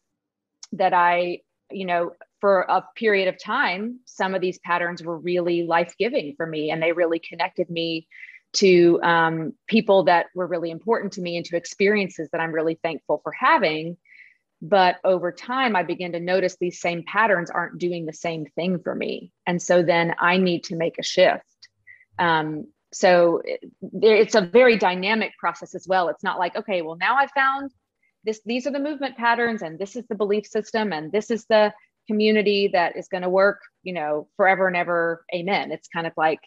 that 0.73 0.93
i 0.93 1.39
you 1.71 1.85
know 1.85 2.11
for 2.41 2.61
a 2.61 2.83
period 2.95 3.27
of 3.27 3.41
time 3.41 3.99
some 4.05 4.35
of 4.35 4.41
these 4.41 4.59
patterns 4.59 5.03
were 5.03 5.17
really 5.17 5.63
life-giving 5.63 6.33
for 6.35 6.45
me 6.45 6.71
and 6.71 6.81
they 6.81 6.91
really 6.91 7.19
connected 7.19 7.69
me 7.69 8.07
to 8.53 8.99
um, 9.01 9.53
people 9.67 10.03
that 10.03 10.27
were 10.35 10.45
really 10.45 10.69
important 10.69 11.13
to 11.13 11.21
me 11.21 11.37
and 11.37 11.45
to 11.45 11.57
experiences 11.57 12.29
that 12.31 12.41
i'm 12.41 12.51
really 12.51 12.79
thankful 12.83 13.19
for 13.23 13.31
having. 13.31 13.97
But 14.61 14.97
over 15.03 15.31
time 15.31 15.75
i 15.75 15.83
begin 15.83 16.11
to 16.13 16.19
notice 16.19 16.57
these 16.57 16.79
same 16.79 17.03
patterns 17.03 17.49
aren't 17.49 17.79
doing 17.79 18.05
the 18.05 18.13
same 18.13 18.45
thing 18.45 18.79
for 18.79 18.93
me. 18.93 19.31
And 19.47 19.61
so 19.61 19.83
then 19.83 20.13
i 20.19 20.37
need 20.37 20.65
to 20.65 20.75
make 20.75 20.99
a 20.99 21.03
shift. 21.03 21.43
Um, 22.19 22.67
so 22.93 23.41
it, 23.43 23.59
it's 24.03 24.35
a 24.35 24.41
very 24.41 24.77
dynamic 24.77 25.31
process 25.39 25.73
as 25.73 25.87
well. 25.87 26.09
It's 26.09 26.23
not 26.23 26.39
like 26.39 26.55
okay 26.55 26.81
well 26.81 26.95
now 26.95 27.15
i 27.15 27.27
found 27.27 27.71
this 28.23 28.41
these 28.45 28.67
are 28.67 28.71
the 28.71 28.79
movement 28.79 29.17
patterns 29.17 29.61
and 29.61 29.77
this 29.77 29.95
is 29.95 30.05
the 30.07 30.15
belief 30.15 30.45
system 30.45 30.93
and 30.93 31.11
this 31.11 31.29
is 31.31 31.45
the 31.45 31.73
community 32.07 32.69
that 32.73 32.97
is 32.97 33.07
going 33.07 33.23
to 33.23 33.29
work 33.29 33.61
you 33.83 33.93
know 33.93 34.27
forever 34.35 34.67
and 34.67 34.75
ever 34.75 35.25
amen. 35.33 35.71
It's 35.71 35.87
kind 35.87 36.07
of 36.07 36.13
like 36.17 36.39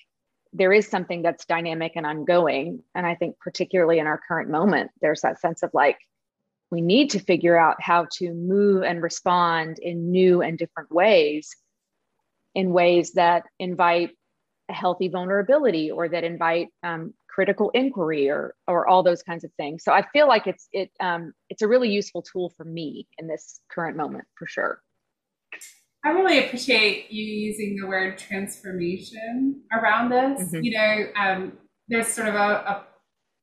there 0.52 0.72
is 0.72 0.88
something 0.88 1.22
that's 1.22 1.44
dynamic 1.44 1.92
and 1.96 2.06
ongoing 2.06 2.82
and 2.94 3.06
i 3.06 3.14
think 3.14 3.38
particularly 3.40 3.98
in 3.98 4.06
our 4.06 4.20
current 4.26 4.48
moment 4.48 4.90
there's 5.02 5.20
that 5.20 5.40
sense 5.40 5.62
of 5.62 5.70
like 5.74 5.98
we 6.70 6.80
need 6.80 7.10
to 7.10 7.20
figure 7.20 7.56
out 7.56 7.76
how 7.80 8.06
to 8.12 8.32
move 8.32 8.82
and 8.82 9.02
respond 9.02 9.78
in 9.78 10.10
new 10.10 10.42
and 10.42 10.58
different 10.58 10.90
ways 10.90 11.54
in 12.54 12.72
ways 12.72 13.12
that 13.12 13.44
invite 13.58 14.10
a 14.68 14.72
healthy 14.72 15.08
vulnerability 15.08 15.90
or 15.90 16.08
that 16.08 16.24
invite 16.24 16.68
um, 16.82 17.14
critical 17.36 17.70
inquiry 17.74 18.30
or 18.30 18.54
or 18.66 18.88
all 18.88 19.02
those 19.02 19.22
kinds 19.22 19.44
of 19.44 19.50
things. 19.58 19.84
So 19.84 19.92
I 19.92 20.04
feel 20.12 20.26
like 20.26 20.46
it's 20.46 20.68
it 20.72 20.90
um, 21.00 21.34
it's 21.50 21.60
a 21.60 21.68
really 21.68 21.90
useful 21.90 22.22
tool 22.22 22.50
for 22.56 22.64
me 22.64 23.06
in 23.18 23.28
this 23.28 23.60
current 23.70 23.96
moment 23.96 24.24
for 24.38 24.46
sure. 24.46 24.80
I 26.02 26.10
really 26.10 26.46
appreciate 26.46 27.10
you 27.10 27.24
using 27.24 27.76
the 27.76 27.86
word 27.86 28.16
transformation 28.16 29.62
around 29.70 30.10
this. 30.10 30.48
Mm-hmm. 30.48 30.62
You 30.62 30.78
know, 30.78 31.06
um, 31.20 31.52
there's 31.88 32.06
sort 32.06 32.28
of 32.28 32.34
a, 32.34 32.38
a, 32.38 32.86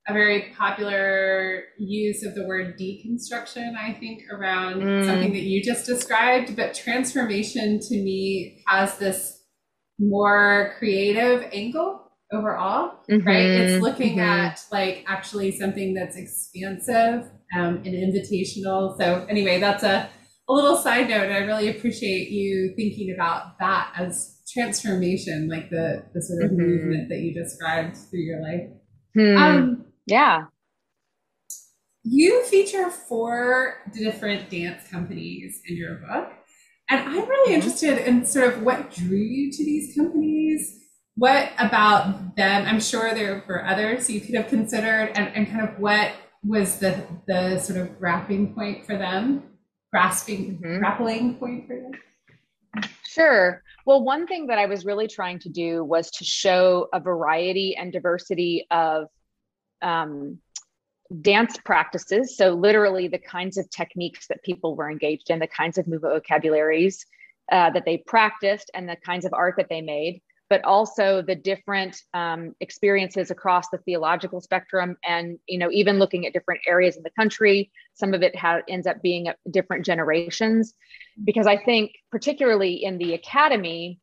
a 0.07 0.13
very 0.13 0.53
popular 0.57 1.65
use 1.77 2.25
of 2.25 2.35
the 2.35 2.47
word 2.47 2.79
deconstruction, 2.79 3.75
I 3.75 3.93
think, 3.93 4.23
around 4.31 4.81
mm. 4.81 5.05
something 5.05 5.33
that 5.33 5.41
you 5.41 5.61
just 5.61 5.85
described. 5.85 6.55
But 6.55 6.73
transformation 6.73 7.79
to 7.81 7.95
me 7.95 8.63
has 8.67 8.97
this 8.97 9.43
more 9.99 10.73
creative 10.79 11.49
angle 11.51 12.02
overall, 12.33 12.99
mm-hmm. 13.09 13.25
right? 13.25 13.45
It's 13.45 13.81
looking 13.81 14.17
mm-hmm. 14.17 14.19
at 14.19 14.65
like 14.71 15.05
actually 15.07 15.51
something 15.51 15.93
that's 15.93 16.17
expansive 16.17 17.29
um, 17.55 17.77
and 17.85 17.93
invitational. 17.93 18.97
So 18.97 19.25
anyway, 19.29 19.59
that's 19.59 19.83
a, 19.83 20.09
a 20.49 20.53
little 20.53 20.75
side 20.75 21.09
note. 21.09 21.31
I 21.31 21.39
really 21.39 21.69
appreciate 21.69 22.29
you 22.29 22.73
thinking 22.75 23.13
about 23.13 23.59
that 23.59 23.93
as 23.97 24.41
transformation, 24.51 25.47
like 25.49 25.69
the 25.69 26.03
the 26.13 26.21
sort 26.21 26.43
of 26.43 26.51
mm-hmm. 26.51 26.61
movement 26.61 27.09
that 27.09 27.19
you 27.19 27.33
described 27.33 27.97
through 27.97 28.21
your 28.21 28.41
life. 28.41 28.69
Hmm. 29.15 29.37
Um, 29.37 29.85
yeah. 30.05 30.45
You 32.03 32.43
feature 32.43 32.89
four 32.89 33.75
different 33.93 34.49
dance 34.49 34.87
companies 34.89 35.61
in 35.67 35.77
your 35.77 35.95
book. 35.95 36.33
And 36.89 36.99
I'm 36.99 37.27
really 37.27 37.51
mm-hmm. 37.51 37.53
interested 37.53 38.05
in 38.05 38.25
sort 38.25 38.53
of 38.53 38.63
what 38.63 38.91
drew 38.91 39.17
you 39.17 39.51
to 39.51 39.63
these 39.63 39.95
companies 39.95 40.82
what 41.15 41.51
about 41.59 42.35
them? 42.35 42.65
I'm 42.65 42.79
sure 42.79 43.13
there 43.13 43.43
were 43.47 43.65
others 43.65 44.09
you 44.09 44.19
could 44.19 44.35
have 44.35 44.47
considered, 44.47 45.11
and, 45.15 45.33
and 45.35 45.47
kind 45.47 45.67
of 45.67 45.79
what 45.79 46.11
was 46.43 46.79
the 46.79 47.05
the 47.27 47.59
sort 47.59 47.79
of 47.79 47.99
grappling 47.99 48.53
point 48.53 48.85
for 48.85 48.97
them, 48.97 49.43
grasping, 49.91 50.57
mm-hmm. 50.57 50.79
grappling 50.79 51.35
point 51.35 51.67
for 51.67 51.75
them. 51.75 51.91
Sure. 53.07 53.61
Well, 53.85 54.03
one 54.03 54.25
thing 54.25 54.47
that 54.47 54.57
I 54.57 54.65
was 54.65 54.85
really 54.85 55.07
trying 55.07 55.39
to 55.39 55.49
do 55.49 55.83
was 55.83 56.09
to 56.11 56.25
show 56.25 56.87
a 56.93 56.99
variety 56.99 57.75
and 57.75 57.91
diversity 57.91 58.65
of 58.71 59.07
um, 59.83 60.39
dance 61.21 61.57
practices. 61.63 62.35
So, 62.35 62.53
literally, 62.53 63.07
the 63.07 63.19
kinds 63.19 63.57
of 63.57 63.69
techniques 63.69 64.27
that 64.27 64.41
people 64.43 64.75
were 64.75 64.89
engaged 64.89 65.29
in, 65.29 65.37
the 65.37 65.47
kinds 65.47 65.77
of 65.77 65.87
movement 65.87 66.15
vocabularies 66.15 67.05
uh, 67.51 67.69
that 67.69 67.85
they 67.85 67.97
practiced, 67.97 68.71
and 68.73 68.89
the 68.89 68.95
kinds 68.95 69.25
of 69.25 69.33
art 69.33 69.55
that 69.57 69.69
they 69.69 69.81
made 69.81 70.21
but 70.53 70.63
also 70.65 71.23
the 71.23 71.33
different 71.33 72.03
um, 72.13 72.53
experiences 72.59 73.31
across 73.31 73.69
the 73.69 73.79
theological 73.79 74.39
spectrum 74.39 74.95
and 75.03 75.39
you 75.47 75.57
know 75.57 75.71
even 75.71 75.97
looking 75.97 76.27
at 76.27 76.33
different 76.33 76.61
areas 76.67 76.95
in 76.95 77.01
the 77.01 77.09
country 77.19 77.71
some 77.95 78.13
of 78.13 78.21
it 78.21 78.35
ha- 78.35 78.61
ends 78.69 78.85
up 78.85 79.01
being 79.01 79.29
different 79.49 79.83
generations. 79.83 80.75
Because 81.23 81.47
i 81.47 81.57
think 81.57 81.93
particularly 82.11 82.83
in 82.83 82.99
the 82.99 83.15
academy 83.15 83.99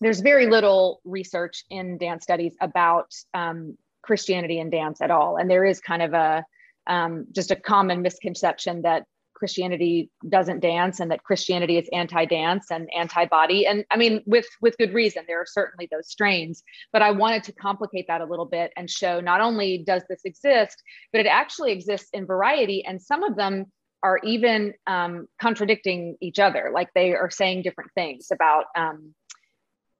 there's 0.00 0.20
very 0.20 0.46
little 0.46 1.02
research 1.04 1.66
in 1.68 1.98
dance 1.98 2.22
studies 2.22 2.54
about 2.62 3.12
um, 3.34 3.76
christianity 4.00 4.60
and 4.60 4.72
dance 4.72 5.02
at 5.02 5.10
all. 5.10 5.36
And 5.36 5.50
there 5.50 5.66
is 5.66 5.80
kind 5.80 6.00
of 6.00 6.14
a 6.14 6.46
um, 6.86 7.26
just 7.30 7.50
a 7.50 7.56
common 7.56 8.00
misconception 8.00 8.82
that 8.88 9.04
Christianity 9.34 10.10
doesn't 10.28 10.60
dance 10.60 11.00
and 11.00 11.10
that 11.10 11.24
Christianity 11.24 11.76
is 11.78 11.88
anti-dance 11.92 12.70
and 12.70 12.88
anti-body. 12.96 13.66
And 13.66 13.84
I 13.90 13.96
mean, 13.96 14.22
with 14.26 14.46
with 14.60 14.78
good 14.78 14.94
reason, 14.94 15.24
there 15.26 15.40
are 15.40 15.46
certainly 15.46 15.88
those 15.90 16.08
strains. 16.08 16.62
But 16.92 17.02
I 17.02 17.10
wanted 17.10 17.44
to 17.44 17.52
complicate 17.52 18.06
that 18.08 18.20
a 18.20 18.26
little 18.26 18.46
bit 18.46 18.72
and 18.76 18.88
show 18.88 19.20
not 19.20 19.40
only 19.40 19.78
does 19.78 20.02
this 20.08 20.22
exist, 20.24 20.82
but 21.12 21.20
it 21.20 21.26
actually 21.26 21.72
exists 21.72 22.10
in 22.12 22.26
variety, 22.26 22.84
and 22.84 23.00
some 23.00 23.22
of 23.22 23.36
them 23.36 23.66
are 24.02 24.20
even 24.22 24.74
um, 24.86 25.26
contradicting 25.40 26.16
each 26.20 26.38
other. 26.38 26.70
Like 26.74 26.90
they 26.94 27.14
are 27.14 27.30
saying 27.30 27.62
different 27.62 27.90
things 27.94 28.28
about 28.30 28.66
um, 28.76 29.14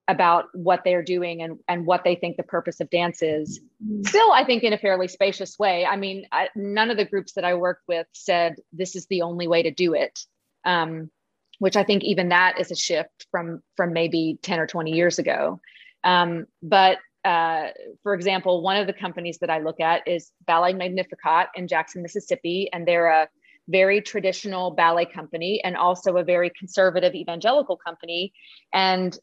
about 0.07 0.47
what 0.53 0.83
they're 0.85 1.03
doing 1.03 1.43
and, 1.43 1.59
and 1.67 1.87
what 1.87 2.05
they 2.05 2.15
think 2.15 2.37
the 2.37 2.43
purpose 2.43 2.81
of 2.81 2.91
dance 2.91 3.23
is. 3.23 3.61
Still, 4.07 4.33
I 4.33 4.45
think 4.45 4.63
in 4.63 4.73
a 4.73 4.79
fairly 4.79 5.09
spacious 5.09 5.59
way. 5.59 5.87
I 5.87 5.97
mean, 5.97 6.27
I, 6.31 6.49
none 6.55 6.91
of 6.91 6.97
the 6.97 7.07
groups 7.07 7.33
that 7.35 7.45
I 7.45 7.55
worked 7.55 7.85
with 7.89 8.07
said 8.13 8.57
this 8.73 8.97
is 8.97 9.07
the 9.07 9.23
only 9.23 9.49
way 9.49 9.63
to 9.63 9.71
do 9.71 9.95
it, 9.95 10.19
um, 10.65 11.11
which 11.59 11.77
I 11.77 11.85
think 11.85 12.05
even 12.05 12.29
that 12.29 12.61
is 12.61 12.71
a 12.71 12.77
shift 12.77 13.27
from 13.31 13.63
from 13.77 13.93
maybe 13.93 14.39
ten 14.43 14.61
or 14.61 14.67
twenty 14.67 14.93
years 14.93 15.19
ago. 15.19 15.61
Um, 16.03 16.47
but 16.63 16.99
uh, 17.25 17.69
for 18.03 18.13
example, 18.13 18.61
one 18.61 18.77
of 18.77 18.87
the 18.87 18.93
companies 18.93 19.39
that 19.39 19.49
I 19.49 19.61
look 19.61 19.81
at 19.81 20.07
is 20.07 20.31
Ballet 20.47 20.75
Magnificat 20.75 21.49
in 21.55 21.67
Jackson, 21.67 22.03
Mississippi, 22.03 22.69
and 22.71 22.87
they're 22.87 23.07
a 23.07 23.29
very 23.69 24.03
traditional 24.03 24.73
ballet 24.73 25.07
company 25.07 25.63
and 25.65 25.75
also 25.75 26.19
a 26.19 26.25
very 26.25 26.51
conservative 26.59 27.15
evangelical 27.15 27.79
company. 27.79 28.35
And 28.75 29.19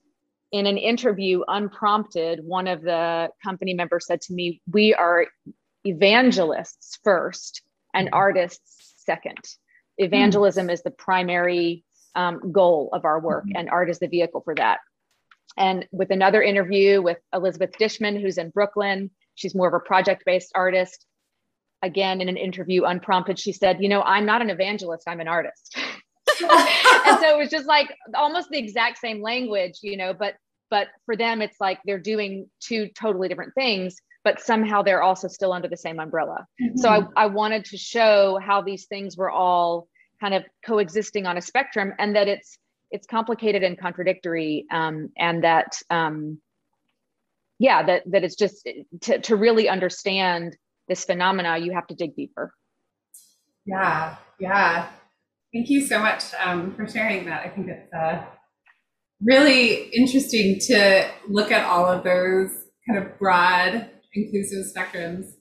in 0.52 0.68
an 0.68 0.78
interview, 0.78 1.44
unprompted, 1.48 2.42
one 2.44 2.68
of 2.68 2.82
the 2.82 3.30
company 3.44 3.74
members 3.74 4.06
said 4.06 4.22
to 4.22 4.34
me, 4.34 4.62
We 4.72 4.94
are 4.94 5.28
evangelists 5.86 7.00
first 7.04 7.62
and 7.94 8.08
mm-hmm. 8.08 8.16
artists 8.16 8.94
second. 8.98 9.40
Evangelism 9.98 10.66
mm-hmm. 10.66 10.74
is 10.74 10.84
the 10.84 10.92
primary 10.92 11.84
um, 12.16 12.52
goal 12.52 12.90
of 12.94 13.06
our 13.06 13.20
work, 13.20 13.46
mm-hmm. 13.46 13.58
and 13.58 13.70
art 13.70 13.90
is 13.90 14.00
the 14.00 14.08
vehicle 14.08 14.42
for 14.42 14.56
that. 14.56 14.80
And 15.58 15.88
with 15.92 16.12
another 16.12 16.42
interview 16.42 17.02
with 17.02 17.18
Elizabeth 17.34 17.72
Dishman, 17.80 18.22
who's 18.22 18.38
in 18.38 18.50
Brooklyn, 18.50 19.12
she's 19.36 19.56
more 19.56 19.68
of 19.68 19.74
a 19.74 19.80
project 19.80 20.24
based 20.26 20.52
artist. 20.56 21.06
Again, 21.82 22.22
in 22.22 22.30
an 22.30 22.38
interview, 22.38 22.84
unprompted, 22.84 23.40
she 23.40 23.54
said, 23.54 23.82
You 23.82 23.90
know, 23.90 24.02
I'm 24.02 24.26
not 24.26 24.42
an 24.42 24.50
evangelist, 24.50 25.08
I'm 25.08 25.20
an 25.20 25.28
artist. 25.28 25.78
and 27.08 27.20
so 27.20 27.36
it 27.36 27.38
was 27.38 27.50
just 27.50 27.68
like 27.68 27.96
almost 28.16 28.50
the 28.50 28.58
exact 28.58 28.98
same 28.98 29.22
language, 29.22 29.80
you 29.82 29.98
know, 29.98 30.14
but 30.14 30.36
but 30.70 30.88
for 31.06 31.16
them 31.16 31.42
it's 31.42 31.60
like 31.60 31.80
they're 31.86 32.00
doing 32.00 32.50
two 32.60 32.88
totally 32.98 33.28
different 33.28 33.54
things 33.54 33.98
but 34.24 34.40
somehow 34.40 34.82
they're 34.82 35.02
also 35.02 35.28
still 35.28 35.52
under 35.52 35.68
the 35.68 35.78
same 35.78 36.00
umbrella. 36.00 36.46
Mm-hmm. 36.62 36.78
so 36.78 36.90
I, 36.90 37.24
I 37.24 37.26
wanted 37.28 37.66
to 37.66 37.78
show 37.78 38.40
how 38.42 38.62
these 38.62 38.86
things 38.86 39.18
were 39.18 39.32
all 39.32 39.88
kind 40.20 40.34
of 40.34 40.44
coexisting 40.66 41.26
on 41.26 41.38
a 41.38 41.42
spectrum 41.42 41.94
and 42.00 42.16
that 42.16 42.28
it's 42.28 42.58
it's 42.92 43.08
complicated 43.08 43.64
and 43.64 43.80
contradictory 43.80 44.66
um, 44.72 45.10
and 45.18 45.44
that 45.44 45.78
um, 45.90 46.40
yeah 47.58 47.84
that 47.84 48.04
that 48.12 48.24
it's 48.24 48.36
just 48.36 48.68
to, 49.02 49.20
to 49.20 49.36
really 49.36 49.70
understand 49.70 50.56
this 50.88 51.06
phenomena 51.06 51.58
you 51.58 51.72
have 51.72 51.88
to 51.88 51.96
dig 51.96 52.16
deeper. 52.16 52.54
Yeah 53.66 54.16
yeah 54.40 54.90
thank 55.54 55.70
you 55.70 55.86
so 55.86 56.00
much 56.00 56.24
um, 56.44 56.74
for 56.76 56.88
sharing 56.88 57.26
that 57.26 57.46
i 57.46 57.50
think 57.50 57.68
it's 57.68 57.94
uh, 57.94 58.24
really 59.22 59.90
interesting 59.90 60.60
to 60.60 61.10
look 61.28 61.52
at 61.52 61.66
all 61.66 61.86
of 61.86 62.04
those 62.04 62.50
kind 62.88 63.04
of 63.04 63.18
broad 63.20 63.90
inclusive 64.14 64.66
spectrums 64.66 65.34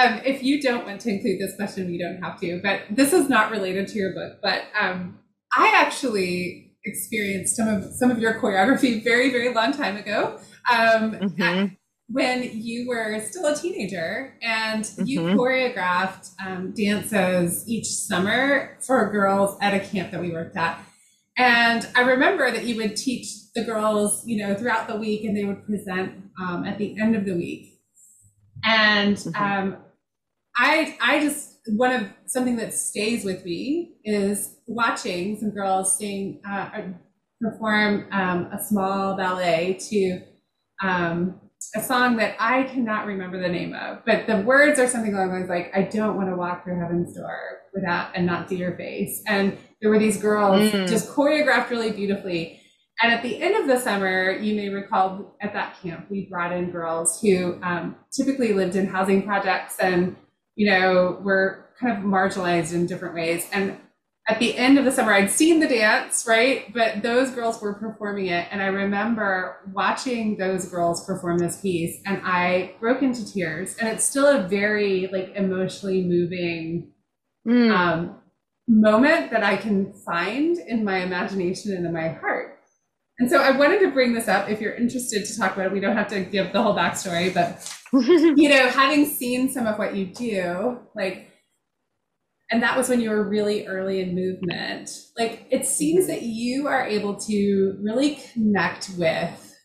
um, 0.00 0.20
if 0.24 0.42
you 0.42 0.60
don't 0.60 0.86
want 0.86 1.00
to 1.02 1.10
include 1.10 1.38
this 1.38 1.54
question, 1.56 1.92
you 1.92 1.98
don't 1.98 2.22
have 2.22 2.40
to, 2.40 2.60
but 2.62 2.82
this 2.90 3.12
is 3.12 3.28
not 3.28 3.50
related 3.50 3.88
to 3.88 3.98
your 3.98 4.14
book. 4.14 4.38
But 4.42 4.62
um, 4.78 5.18
I 5.54 5.72
actually 5.76 6.74
experienced 6.84 7.56
some 7.56 7.68
of 7.68 7.84
some 7.92 8.10
of 8.10 8.18
your 8.18 8.40
choreography 8.40 9.04
very, 9.04 9.30
very 9.30 9.52
long 9.52 9.72
time 9.72 9.96
ago. 9.96 10.38
Um, 10.70 11.12
mm-hmm. 11.12 11.74
When 12.08 12.50
you 12.52 12.88
were 12.88 13.20
still 13.20 13.46
a 13.46 13.56
teenager 13.56 14.36
and 14.42 14.84
mm-hmm. 14.84 15.06
you 15.06 15.20
choreographed 15.20 16.30
um, 16.44 16.72
dances 16.72 17.68
each 17.68 17.86
summer 17.86 18.76
for 18.80 19.10
girls 19.10 19.56
at 19.60 19.74
a 19.74 19.80
camp 19.80 20.10
that 20.10 20.20
we 20.20 20.30
worked 20.30 20.56
at. 20.56 20.78
And 21.38 21.88
I 21.94 22.02
remember 22.02 22.50
that 22.50 22.64
you 22.64 22.76
would 22.76 22.96
teach 22.96 23.52
the 23.54 23.64
girls, 23.64 24.26
you 24.26 24.36
know, 24.36 24.54
throughout 24.54 24.88
the 24.88 24.96
week 24.96 25.24
and 25.24 25.36
they 25.36 25.44
would 25.44 25.64
present 25.64 26.24
um, 26.40 26.64
at 26.64 26.78
the 26.78 27.00
end 27.00 27.16
of 27.16 27.24
the 27.24 27.34
week. 27.34 27.80
And 28.64 29.16
mm-hmm. 29.16 29.42
um, 29.42 29.76
I, 30.56 30.96
I 31.00 31.20
just 31.20 31.52
one 31.66 31.92
of 31.92 32.08
something 32.26 32.56
that 32.56 32.74
stays 32.74 33.24
with 33.24 33.44
me 33.44 33.94
is 34.04 34.56
watching 34.66 35.38
some 35.38 35.50
girls 35.50 35.96
sing, 35.96 36.40
uh, 36.48 36.82
perform 37.40 38.06
um, 38.12 38.48
a 38.52 38.62
small 38.62 39.16
ballet 39.16 39.78
to 39.90 40.22
um, 40.82 41.40
a 41.74 41.82
song 41.82 42.16
that 42.16 42.36
I 42.38 42.64
cannot 42.64 43.06
remember 43.06 43.40
the 43.40 43.48
name 43.48 43.74
of, 43.74 44.04
but 44.04 44.26
the 44.26 44.38
words 44.38 44.78
are 44.78 44.88
something 44.88 45.14
along 45.14 45.28
the 45.28 45.34
lines 45.34 45.48
like, 45.48 45.70
"I 45.76 45.82
don't 45.82 46.16
want 46.16 46.28
to 46.28 46.36
walk 46.36 46.64
through 46.64 46.80
heaven's 46.80 47.14
door 47.14 47.38
without 47.74 48.10
and 48.14 48.26
not 48.26 48.48
see 48.48 48.56
your 48.56 48.76
face." 48.76 49.22
And 49.26 49.56
there 49.80 49.90
were 49.90 49.98
these 49.98 50.20
girls 50.20 50.72
mm. 50.72 50.88
just 50.88 51.10
choreographed 51.10 51.70
really 51.70 51.92
beautifully. 51.92 52.60
And 53.02 53.12
at 53.12 53.22
the 53.22 53.42
end 53.42 53.56
of 53.56 53.66
the 53.66 53.80
summer, 53.80 54.30
you 54.30 54.54
may 54.54 54.68
recall 54.68 55.36
at 55.40 55.52
that 55.54 55.80
camp, 55.82 56.06
we 56.08 56.26
brought 56.30 56.52
in 56.52 56.70
girls 56.70 57.20
who 57.20 57.58
um, 57.62 57.96
typically 58.12 58.52
lived 58.52 58.76
in 58.76 58.86
housing 58.86 59.24
projects 59.24 59.78
and, 59.80 60.14
you 60.54 60.70
know, 60.70 61.18
were 61.22 61.70
kind 61.80 61.96
of 61.96 62.04
marginalized 62.04 62.72
in 62.72 62.86
different 62.86 63.14
ways. 63.14 63.48
And 63.52 63.76
at 64.28 64.38
the 64.38 64.56
end 64.56 64.78
of 64.78 64.84
the 64.84 64.92
summer, 64.92 65.12
I'd 65.12 65.30
seen 65.30 65.58
the 65.58 65.66
dance, 65.66 66.26
right? 66.28 66.72
But 66.72 67.02
those 67.02 67.30
girls 67.30 67.60
were 67.60 67.74
performing 67.74 68.26
it. 68.26 68.46
And 68.52 68.62
I 68.62 68.66
remember 68.66 69.56
watching 69.72 70.36
those 70.36 70.66
girls 70.66 71.04
perform 71.04 71.38
this 71.38 71.60
piece 71.60 72.00
and 72.06 72.20
I 72.24 72.74
broke 72.78 73.02
into 73.02 73.30
tears. 73.30 73.76
And 73.78 73.88
it's 73.88 74.04
still 74.04 74.26
a 74.26 74.46
very 74.46 75.08
like 75.12 75.32
emotionally 75.34 76.04
moving 76.04 76.92
mm. 77.46 77.76
um, 77.76 78.20
moment 78.68 79.32
that 79.32 79.42
I 79.42 79.56
can 79.56 79.92
find 79.92 80.56
in 80.56 80.84
my 80.84 80.98
imagination 80.98 81.72
and 81.76 81.84
in 81.84 81.92
my 81.92 82.08
heart. 82.08 82.60
And 83.18 83.28
so 83.28 83.42
I 83.42 83.50
wanted 83.56 83.80
to 83.80 83.90
bring 83.90 84.14
this 84.14 84.28
up 84.28 84.48
if 84.48 84.60
you're 84.60 84.74
interested 84.74 85.24
to 85.24 85.36
talk 85.36 85.54
about 85.54 85.66
it. 85.66 85.72
We 85.72 85.80
don't 85.80 85.96
have 85.96 86.08
to 86.08 86.20
give 86.20 86.52
the 86.52 86.62
whole 86.62 86.74
backstory, 86.74 87.34
but 87.34 87.68
you 87.92 88.48
know, 88.48 88.68
having 88.68 89.04
seen 89.04 89.50
some 89.50 89.66
of 89.66 89.78
what 89.78 89.96
you 89.96 90.06
do, 90.06 90.78
like, 90.94 91.31
and 92.52 92.62
that 92.62 92.76
was 92.76 92.90
when 92.90 93.00
you 93.00 93.08
were 93.08 93.26
really 93.26 93.66
early 93.66 94.00
in 94.00 94.14
movement, 94.14 94.90
like, 95.18 95.46
it 95.50 95.66
seems 95.66 96.06
that 96.06 96.20
you 96.20 96.68
are 96.68 96.86
able 96.86 97.16
to 97.16 97.78
really 97.80 98.16
connect 98.32 98.90
with 98.98 99.56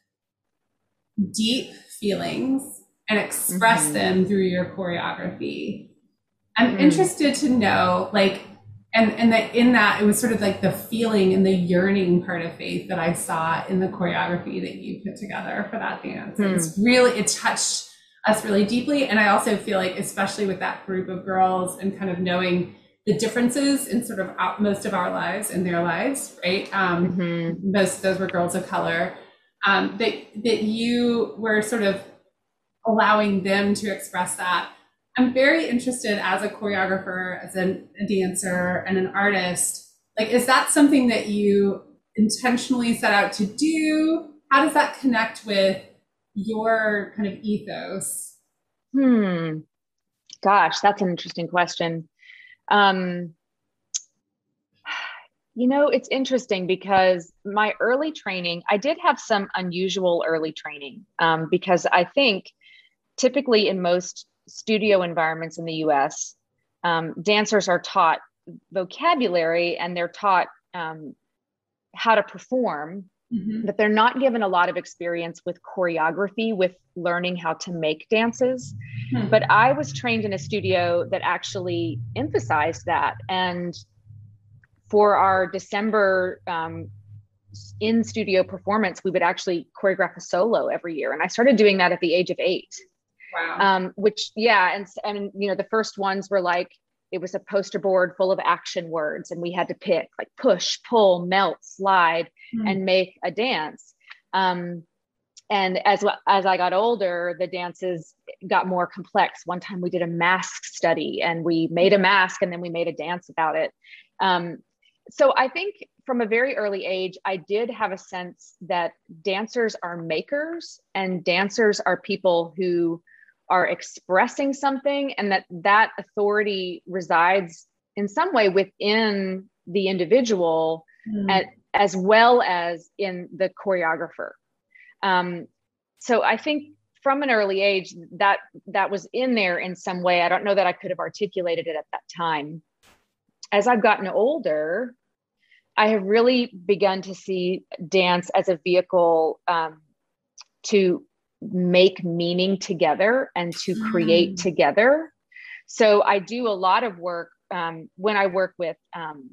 deep 1.33 1.73
feelings 1.99 2.63
and 3.09 3.19
express 3.19 3.83
mm-hmm. 3.83 3.93
them 3.93 4.25
through 4.25 4.43
your 4.43 4.73
choreography. 4.73 5.89
I'm 6.57 6.71
mm-hmm. 6.71 6.79
interested 6.79 7.35
to 7.35 7.49
know, 7.49 8.09
like, 8.13 8.41
and 8.93 9.11
and 9.11 9.33
that 9.33 9.53
in 9.53 9.73
that 9.73 10.01
it 10.01 10.05
was 10.05 10.17
sort 10.17 10.31
of 10.31 10.39
like 10.39 10.61
the 10.61 10.71
feeling 10.71 11.33
and 11.33 11.45
the 11.45 11.51
yearning 11.51 12.23
part 12.23 12.41
of 12.41 12.55
faith 12.55 12.87
that 12.87 12.99
I 12.99 13.13
saw 13.13 13.65
in 13.67 13.81
the 13.81 13.89
choreography 13.89 14.61
that 14.61 14.75
you 14.75 15.01
put 15.05 15.17
together 15.17 15.67
for 15.69 15.77
that 15.77 16.01
dance. 16.01 16.39
Mm. 16.39 16.55
It's 16.55 16.79
really 16.81 17.11
it 17.19 17.27
touched 17.27 17.86
us 18.27 18.43
really 18.43 18.65
deeply, 18.65 19.07
and 19.07 19.19
I 19.19 19.29
also 19.29 19.57
feel 19.57 19.79
like 19.79 19.97
especially 19.97 20.45
with 20.45 20.59
that 20.59 20.85
group 20.85 21.09
of 21.09 21.25
girls 21.25 21.79
and 21.79 21.97
kind 21.97 22.11
of 22.11 22.19
knowing 22.19 22.75
the 23.05 23.17
differences 23.17 23.87
in 23.87 24.05
sort 24.05 24.19
of 24.19 24.35
most 24.59 24.85
of 24.85 24.93
our 24.93 25.09
lives 25.09 25.49
and 25.49 25.65
their 25.65 25.81
lives, 25.81 26.37
right? 26.43 26.69
Um, 26.73 27.13
mm-hmm. 27.13 27.71
Most 27.71 27.97
of 27.97 28.01
those 28.01 28.19
were 28.19 28.27
girls 28.27 28.53
of 28.55 28.67
color. 28.67 29.15
Um, 29.65 29.95
that 29.97 30.13
that 30.43 30.63
you 30.63 31.35
were 31.37 31.61
sort 31.61 31.83
of 31.83 32.01
allowing 32.85 33.43
them 33.43 33.73
to 33.73 33.93
express 33.93 34.35
that 34.35 34.69
I'm 35.17 35.33
very 35.33 35.67
interested 35.67 36.19
as 36.19 36.43
a 36.43 36.49
choreographer, 36.49 37.43
as 37.43 37.55
a, 37.55 37.81
a 37.99 38.07
dancer, 38.07 38.83
and 38.87 38.97
an 38.99 39.07
artist. 39.07 39.83
Like, 40.17 40.29
is 40.29 40.45
that 40.45 40.69
something 40.69 41.07
that 41.07 41.27
you 41.27 41.81
intentionally 42.15 42.95
set 42.95 43.13
out 43.13 43.33
to 43.33 43.45
do? 43.45 44.29
How 44.51 44.63
does 44.63 44.75
that 44.75 44.99
connect 44.99 45.43
with 45.45 45.81
your 46.37 47.13
kind 47.15 47.27
of 47.27 47.39
ethos? 47.41 48.37
Hmm. 48.93 49.59
Gosh, 50.43 50.79
that's 50.79 51.01
an 51.01 51.09
interesting 51.09 51.47
question. 51.47 52.07
Um, 52.69 53.33
you 55.55 55.67
know, 55.67 55.87
it's 55.87 56.07
interesting 56.11 56.67
because 56.67 57.33
my 57.43 57.73
early 57.79 58.11
training, 58.11 58.61
I 58.69 58.77
did 58.77 58.97
have 59.01 59.19
some 59.19 59.47
unusual 59.55 60.23
early 60.27 60.51
training 60.51 61.05
um, 61.17 61.47
because 61.49 61.87
I 61.87 62.03
think 62.03 62.51
typically 63.17 63.67
in 63.67 63.81
most 63.81 64.27
studio 64.47 65.01
environments 65.01 65.57
in 65.57 65.65
the 65.65 65.73
US, 65.85 66.35
um, 66.83 67.15
dancers 67.19 67.67
are 67.67 67.79
taught 67.79 68.19
vocabulary 68.71 69.77
and 69.77 69.97
they're 69.97 70.07
taught 70.07 70.47
um, 70.75 71.15
how 71.95 72.13
to 72.13 72.21
perform, 72.21 73.09
mm-hmm. 73.33 73.65
but 73.65 73.77
they're 73.77 73.89
not 73.89 74.19
given 74.19 74.41
a 74.41 74.47
lot 74.47 74.69
of 74.69 74.77
experience 74.77 75.41
with 75.45 75.59
choreography, 75.61 76.55
with 76.55 76.75
learning 76.95 77.35
how 77.35 77.53
to 77.53 77.71
make 77.71 78.07
dances. 78.09 78.73
Mm-hmm. 79.13 79.29
But 79.29 79.49
I 79.49 79.73
was 79.73 79.93
trained 79.93 80.25
in 80.25 80.33
a 80.33 80.37
studio 80.37 81.07
that 81.11 81.21
actually 81.23 81.99
emphasized 82.15 82.85
that. 82.85 83.15
And 83.29 83.77
for 84.89 85.15
our 85.15 85.47
December 85.47 86.41
um, 86.47 86.89
in 87.79 88.03
studio 88.03 88.43
performance, 88.43 89.01
we 89.03 89.11
would 89.11 89.21
actually 89.23 89.67
choreograph 89.81 90.15
a 90.15 90.21
solo 90.21 90.67
every 90.67 90.95
year. 90.95 91.13
And 91.13 91.21
I 91.21 91.27
started 91.27 91.55
doing 91.55 91.77
that 91.77 91.91
at 91.91 91.99
the 91.99 92.13
age 92.13 92.29
of 92.29 92.37
eight. 92.39 92.73
Wow. 93.33 93.57
Um, 93.59 93.93
which 93.95 94.31
yeah, 94.35 94.73
and 94.73 94.87
and 95.03 95.31
you 95.37 95.49
know 95.49 95.55
the 95.55 95.67
first 95.69 95.97
ones 95.97 96.29
were 96.29 96.41
like 96.41 96.69
it 97.11 97.19
was 97.19 97.35
a 97.35 97.39
poster 97.39 97.79
board 97.79 98.13
full 98.17 98.31
of 98.31 98.39
action 98.43 98.89
words, 98.89 99.31
and 99.31 99.41
we 99.41 99.51
had 99.51 99.69
to 99.69 99.73
pick 99.73 100.09
like 100.17 100.29
push, 100.37 100.79
pull, 100.87 101.25
melt, 101.25 101.57
slide, 101.61 102.29
mm. 102.55 102.69
and 102.69 102.85
make 102.85 103.17
a 103.23 103.31
dance. 103.31 103.93
Um, 104.33 104.83
and 105.49 105.77
as 105.85 106.03
as 106.27 106.45
I 106.45 106.57
got 106.57 106.73
older, 106.73 107.35
the 107.39 107.47
dances 107.47 108.13
got 108.45 108.67
more 108.67 108.87
complex. 108.87 109.41
One 109.45 109.61
time 109.61 109.79
we 109.79 109.89
did 109.89 110.01
a 110.01 110.07
mask 110.07 110.65
study, 110.65 111.21
and 111.21 111.43
we 111.43 111.69
made 111.71 111.93
a 111.93 111.99
mask, 111.99 112.41
and 112.41 112.51
then 112.51 112.61
we 112.61 112.69
made 112.69 112.87
a 112.87 112.93
dance 112.93 113.29
about 113.29 113.55
it. 113.55 113.71
Um, 114.19 114.57
so 115.09 115.33
I 115.37 115.47
think 115.47 115.75
from 116.05 116.19
a 116.19 116.25
very 116.25 116.57
early 116.57 116.85
age, 116.85 117.17
I 117.23 117.37
did 117.37 117.69
have 117.69 117.93
a 117.93 117.97
sense 117.97 118.55
that 118.61 118.91
dancers 119.23 119.75
are 119.81 119.95
makers, 119.95 120.81
and 120.93 121.23
dancers 121.23 121.79
are 121.79 122.01
people 122.01 122.53
who 122.57 123.01
are 123.49 123.65
expressing 123.65 124.53
something 124.53 125.13
and 125.13 125.31
that 125.31 125.45
that 125.49 125.91
authority 125.97 126.83
resides 126.87 127.67
in 127.95 128.07
some 128.07 128.33
way 128.33 128.49
within 128.49 129.49
the 129.65 129.87
individual 129.87 130.85
mm. 131.07 131.29
at, 131.29 131.45
as 131.73 131.95
well 131.95 132.41
as 132.41 132.89
in 132.97 133.29
the 133.35 133.49
choreographer 133.49 134.31
Um, 135.01 135.47
so 135.99 136.23
I 136.23 136.37
think 136.37 136.77
from 137.01 137.23
an 137.23 137.29
early 137.29 137.61
age 137.61 137.95
that 138.17 138.39
that 138.67 138.91
was 138.91 139.07
in 139.13 139.35
there 139.35 139.57
in 139.57 139.75
some 139.75 140.03
way. 140.03 140.21
I 140.21 140.29
don't 140.29 140.43
know 140.43 140.55
that 140.55 140.67
I 140.67 140.73
could 140.73 140.91
have 140.91 140.99
articulated 140.99 141.67
it 141.67 141.75
at 141.77 141.85
that 141.93 142.01
time. 142.17 142.61
As 143.51 143.67
I've 143.67 143.81
gotten 143.81 144.07
older, 144.07 144.93
I 145.77 145.89
have 145.89 146.03
really 146.03 146.51
begun 146.65 147.03
to 147.03 147.15
see 147.15 147.63
dance 147.87 148.29
as 148.35 148.49
a 148.49 148.59
vehicle 148.61 149.39
um, 149.47 149.81
to 150.63 151.03
make 151.41 152.03
meaning 152.03 152.57
together 152.57 153.31
and 153.35 153.55
to 153.57 153.75
create 153.91 154.33
mm. 154.33 154.41
together. 154.41 155.11
So 155.67 156.01
I 156.03 156.19
do 156.19 156.47
a 156.47 156.49
lot 156.49 156.83
of 156.83 156.97
work 156.97 157.31
um, 157.51 157.89
when 157.95 158.17
I 158.17 158.27
work 158.27 158.53
with 158.57 158.77
um, 158.95 159.29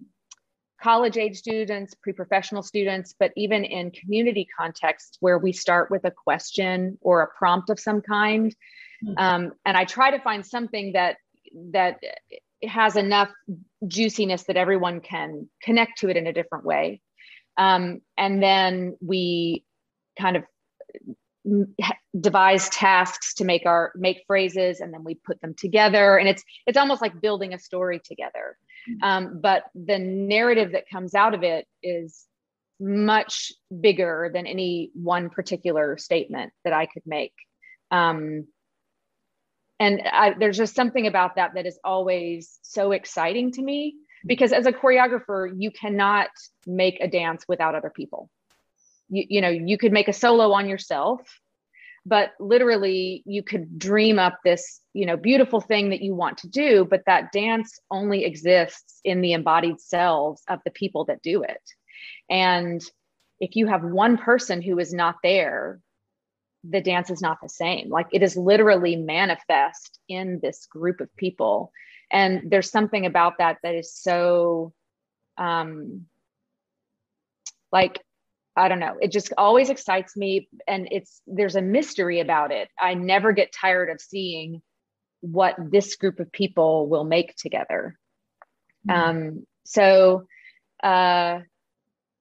college 0.83 1.17
age 1.17 1.37
students, 1.37 1.95
pre 1.95 2.13
professional 2.13 2.63
students, 2.63 3.15
but 3.19 3.33
even 3.37 3.65
in 3.65 3.91
community 3.91 4.47
contexts 4.59 5.17
where 5.21 5.39
we 5.39 5.53
start 5.53 5.91
with 5.91 6.05
a 6.05 6.11
question 6.11 6.99
or 7.01 7.23
a 7.23 7.29
prompt 7.39 7.71
of 7.71 7.81
some 7.81 8.01
kind. 8.01 8.55
Mm-hmm. 9.05 9.15
Um, 9.17 9.53
and 9.65 9.77
I 9.77 9.85
try 9.85 10.11
to 10.11 10.21
find 10.21 10.45
something 10.45 10.93
that 10.93 11.17
that 11.73 12.01
has 12.63 12.97
enough 12.97 13.31
juiciness 13.87 14.45
that 14.45 14.57
everyone 14.57 15.01
can 15.01 15.49
connect 15.63 15.99
to 15.99 16.09
it 16.09 16.17
in 16.17 16.27
a 16.27 16.33
different 16.33 16.65
way. 16.65 17.01
Um, 17.57 18.01
and 18.17 18.43
then 18.43 18.97
we 19.01 19.65
kind 20.19 20.37
of 20.37 20.45
devise 22.19 22.69
tasks 22.71 23.35
to 23.35 23.45
make 23.45 23.67
our 23.67 23.93
make 23.97 24.25
phrases 24.27 24.81
and 24.81 24.95
then 24.95 25.05
we 25.05 25.15
put 25.15 25.41
them 25.41 25.55
together. 25.55 26.17
And 26.17 26.29
it's 26.29 26.43
it's 26.67 26.79
almost 26.79 27.03
like 27.03 27.21
building 27.21 27.55
a 27.55 27.59
story 27.59 28.01
together. 28.01 28.57
Mm-hmm. 28.89 29.03
um, 29.03 29.41
but 29.41 29.65
the 29.75 29.99
narrative 29.99 30.73
that 30.73 30.85
comes 30.91 31.15
out 31.15 31.33
of 31.33 31.43
it 31.43 31.67
is 31.83 32.27
much 32.79 33.51
bigger 33.81 34.31
than 34.35 34.47
any 34.47 34.91
one 34.95 35.31
particular 35.31 35.97
statement 35.97 36.53
that 36.65 36.73
i 36.73 36.87
could 36.87 37.03
make. 37.07 37.33
Um, 37.91 38.47
and 39.81 40.03
I, 40.05 40.35
there's 40.39 40.57
just 40.57 40.75
something 40.75 41.07
about 41.07 41.37
that 41.37 41.53
that 41.55 41.67
is 41.67 41.79
always 41.83 42.59
so 42.63 42.93
exciting 42.93 43.53
to 43.53 43.63
me 43.63 43.95
because 44.27 44.53
as 44.53 44.67
a 44.67 44.73
choreographer 44.73 45.53
you 45.57 45.71
cannot 45.71 46.29
make 46.67 46.99
a 47.01 47.09
dance 47.09 47.45
without 47.49 47.75
other 47.75 47.91
people 47.91 48.31
you, 49.09 49.25
you 49.29 49.41
know 49.41 49.49
you 49.49 49.79
could 49.79 49.93
make 49.93 50.09
a 50.09 50.13
solo 50.13 50.53
on 50.53 50.69
yourself 50.69 51.21
but 52.07 52.33
literally 52.39 53.23
you 53.25 53.43
could 53.43 53.79
dream 53.79 54.19
up 54.19 54.39
this 54.45 54.81
you 54.93 55.07
know 55.07 55.17
beautiful 55.17 55.61
thing 55.61 55.91
that 55.91 56.03
you 56.03 56.15
want 56.15 56.39
to 56.39 56.49
do 56.49 56.87
but 56.89 57.03
that 57.07 57.33
dance 57.33 57.79
only 57.91 58.25
exists 58.25 59.01
in 59.05 59.21
the 59.21 59.33
embodied 59.33 59.81
selves 59.81 60.43
of 60.49 60.61
the 60.65 60.71
people 60.71 61.05
that 61.07 61.23
do 61.23 61.43
it. 61.43 61.61
And 62.31 62.83
if 63.41 63.57
you 63.57 63.67
have 63.67 63.83
one 63.83 64.19
person 64.19 64.63
who 64.63 64.79
is 64.79 64.93
not 64.93 65.17
there 65.23 65.81
the 66.67 66.81
dance 66.81 67.11
is 67.11 67.21
not 67.21 67.39
the 67.43 67.49
same. 67.49 67.91
Like 67.91 68.07
it 68.11 68.23
is 68.23 68.39
literally 68.39 68.97
manifest 68.97 69.99
in 70.09 70.41
this 70.43 70.65
group 70.65 71.01
of 71.03 71.15
people. 71.15 71.71
And 72.11 72.51
there's 72.51 72.71
something 72.71 73.05
about 73.05 73.37
that 73.39 73.59
that 73.63 73.75
is 73.75 73.95
so 73.95 74.73
um 75.37 76.07
like 77.71 78.01
I 78.57 78.69
don't 78.69 78.79
know. 78.79 78.97
It 79.01 79.11
just 79.11 79.33
always 79.37 79.71
excites 79.71 80.17
me. 80.17 80.49
And 80.69 80.89
it's, 80.91 81.21
there's 81.27 81.57
a 81.57 81.63
mystery 81.63 82.21
about 82.21 82.53
it. 82.53 82.69
I 82.81 82.95
never 82.95 83.33
get 83.33 83.53
tired 83.53 83.91
of 83.91 84.01
seeing 84.01 84.63
what 85.21 85.57
this 85.59 85.97
group 85.97 86.21
of 86.21 86.31
people 86.31 86.89
will 86.89 87.05
make 87.05 87.35
together. 87.37 87.99
Mm-hmm. 88.89 89.01
Um, 89.01 89.47
so, 89.65 90.27
uh, 90.83 91.41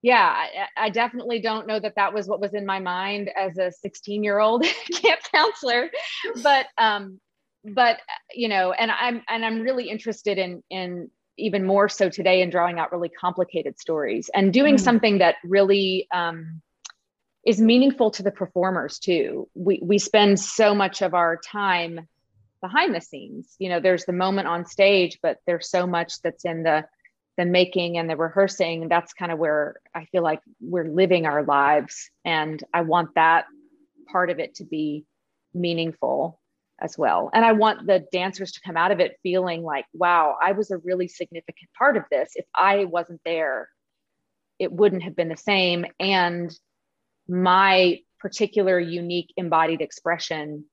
yeah, 0.02 0.36
I, 0.78 0.86
I, 0.86 0.90
definitely 0.90 1.40
don't 1.40 1.68
know 1.68 1.80
that 1.80 1.96
that 1.96 2.14
was 2.14 2.28
what 2.28 2.40
was 2.40 2.54
in 2.54 2.66
my 2.66 2.80
mind 2.80 3.30
as 3.38 3.58
a 3.58 3.72
16 3.72 4.24
year 4.24 4.40
old 4.40 4.64
camp 5.02 5.20
counselor, 5.34 5.90
but, 6.42 6.68
um, 6.78 7.20
but 7.66 8.00
you 8.34 8.48
know, 8.48 8.72
and 8.72 8.92
I'm, 8.92 9.22
and 9.28 9.46
I'm 9.46 9.62
really 9.62 9.90
interested 9.90 10.38
in, 10.38 10.64
in 10.70 11.10
even 11.38 11.66
more 11.66 11.90
so 11.90 12.10
today 12.10 12.42
in 12.42 12.50
drawing 12.50 12.80
out 12.80 12.92
really 12.92 13.10
complicated 13.10 13.80
stories 13.80 14.30
and 14.34 14.54
doing 14.54 14.76
mm. 14.76 14.80
something 14.80 15.18
that 15.18 15.36
really 15.44 16.08
um, 16.14 16.62
is 17.46 17.60
meaningful 17.60 18.12
to 18.12 18.24
the 18.24 18.32
performers 18.32 19.00
too. 19.00 19.50
We 19.54 19.80
we 19.82 19.98
spend 19.98 20.40
so 20.40 20.74
much 20.74 21.02
of 21.02 21.14
our 21.14 21.38
time 21.38 22.08
behind 22.62 22.96
the 22.96 23.02
scenes. 23.02 23.56
You 23.60 23.70
know, 23.70 23.80
there's 23.80 24.06
the 24.06 24.14
moment 24.14 24.48
on 24.48 24.66
stage, 24.66 25.20
but 25.22 25.38
there's 25.46 25.70
so 25.70 25.86
much 25.86 26.22
that's 26.22 26.46
in 26.46 26.64
the 26.64 26.86
the 27.36 27.46
making 27.46 27.98
and 27.98 28.10
the 28.10 28.16
rehearsing. 28.16 28.88
That's 28.90 29.14
kind 29.14 29.32
of 29.32 29.40
where 29.40 29.76
I 29.94 30.06
feel 30.06 30.24
like 30.24 30.42
we're 30.62 30.88
living 30.88 31.26
our 31.26 31.44
lives, 31.44 32.10
and 32.24 32.64
I 32.74 32.82
want 32.82 33.16
that 33.16 33.46
part 34.12 34.30
of 34.30 34.40
it 34.40 34.56
to 34.56 34.66
be 34.66 35.06
meaningful 35.54 36.40
as 36.82 36.98
well. 36.98 37.30
And 37.34 37.46
I 37.46 37.54
want 37.54 37.88
the 37.88 38.06
dancers 38.12 38.54
to 38.54 38.62
come 38.62 38.78
out 38.78 38.92
of 38.92 39.00
it 39.00 39.20
feeling 39.24 39.64
like, 39.64 39.86
wow, 39.94 40.36
I 40.42 40.52
was 40.54 40.72
a 40.72 40.78
really 40.78 41.08
significant 41.08 41.70
part 41.78 41.98
of 41.98 42.04
this. 42.12 42.32
If 42.36 42.46
I 42.54 42.86
wasn't 42.86 43.22
there, 43.26 43.70
it 44.60 44.72
wouldn't 44.72 45.04
have 45.04 45.16
been 45.16 45.30
the 45.30 45.38
same. 45.38 45.86
And 46.00 46.54
my 47.28 48.00
particular 48.20 48.80
unique 48.80 49.34
embodied 49.38 49.82
expression 49.82 50.66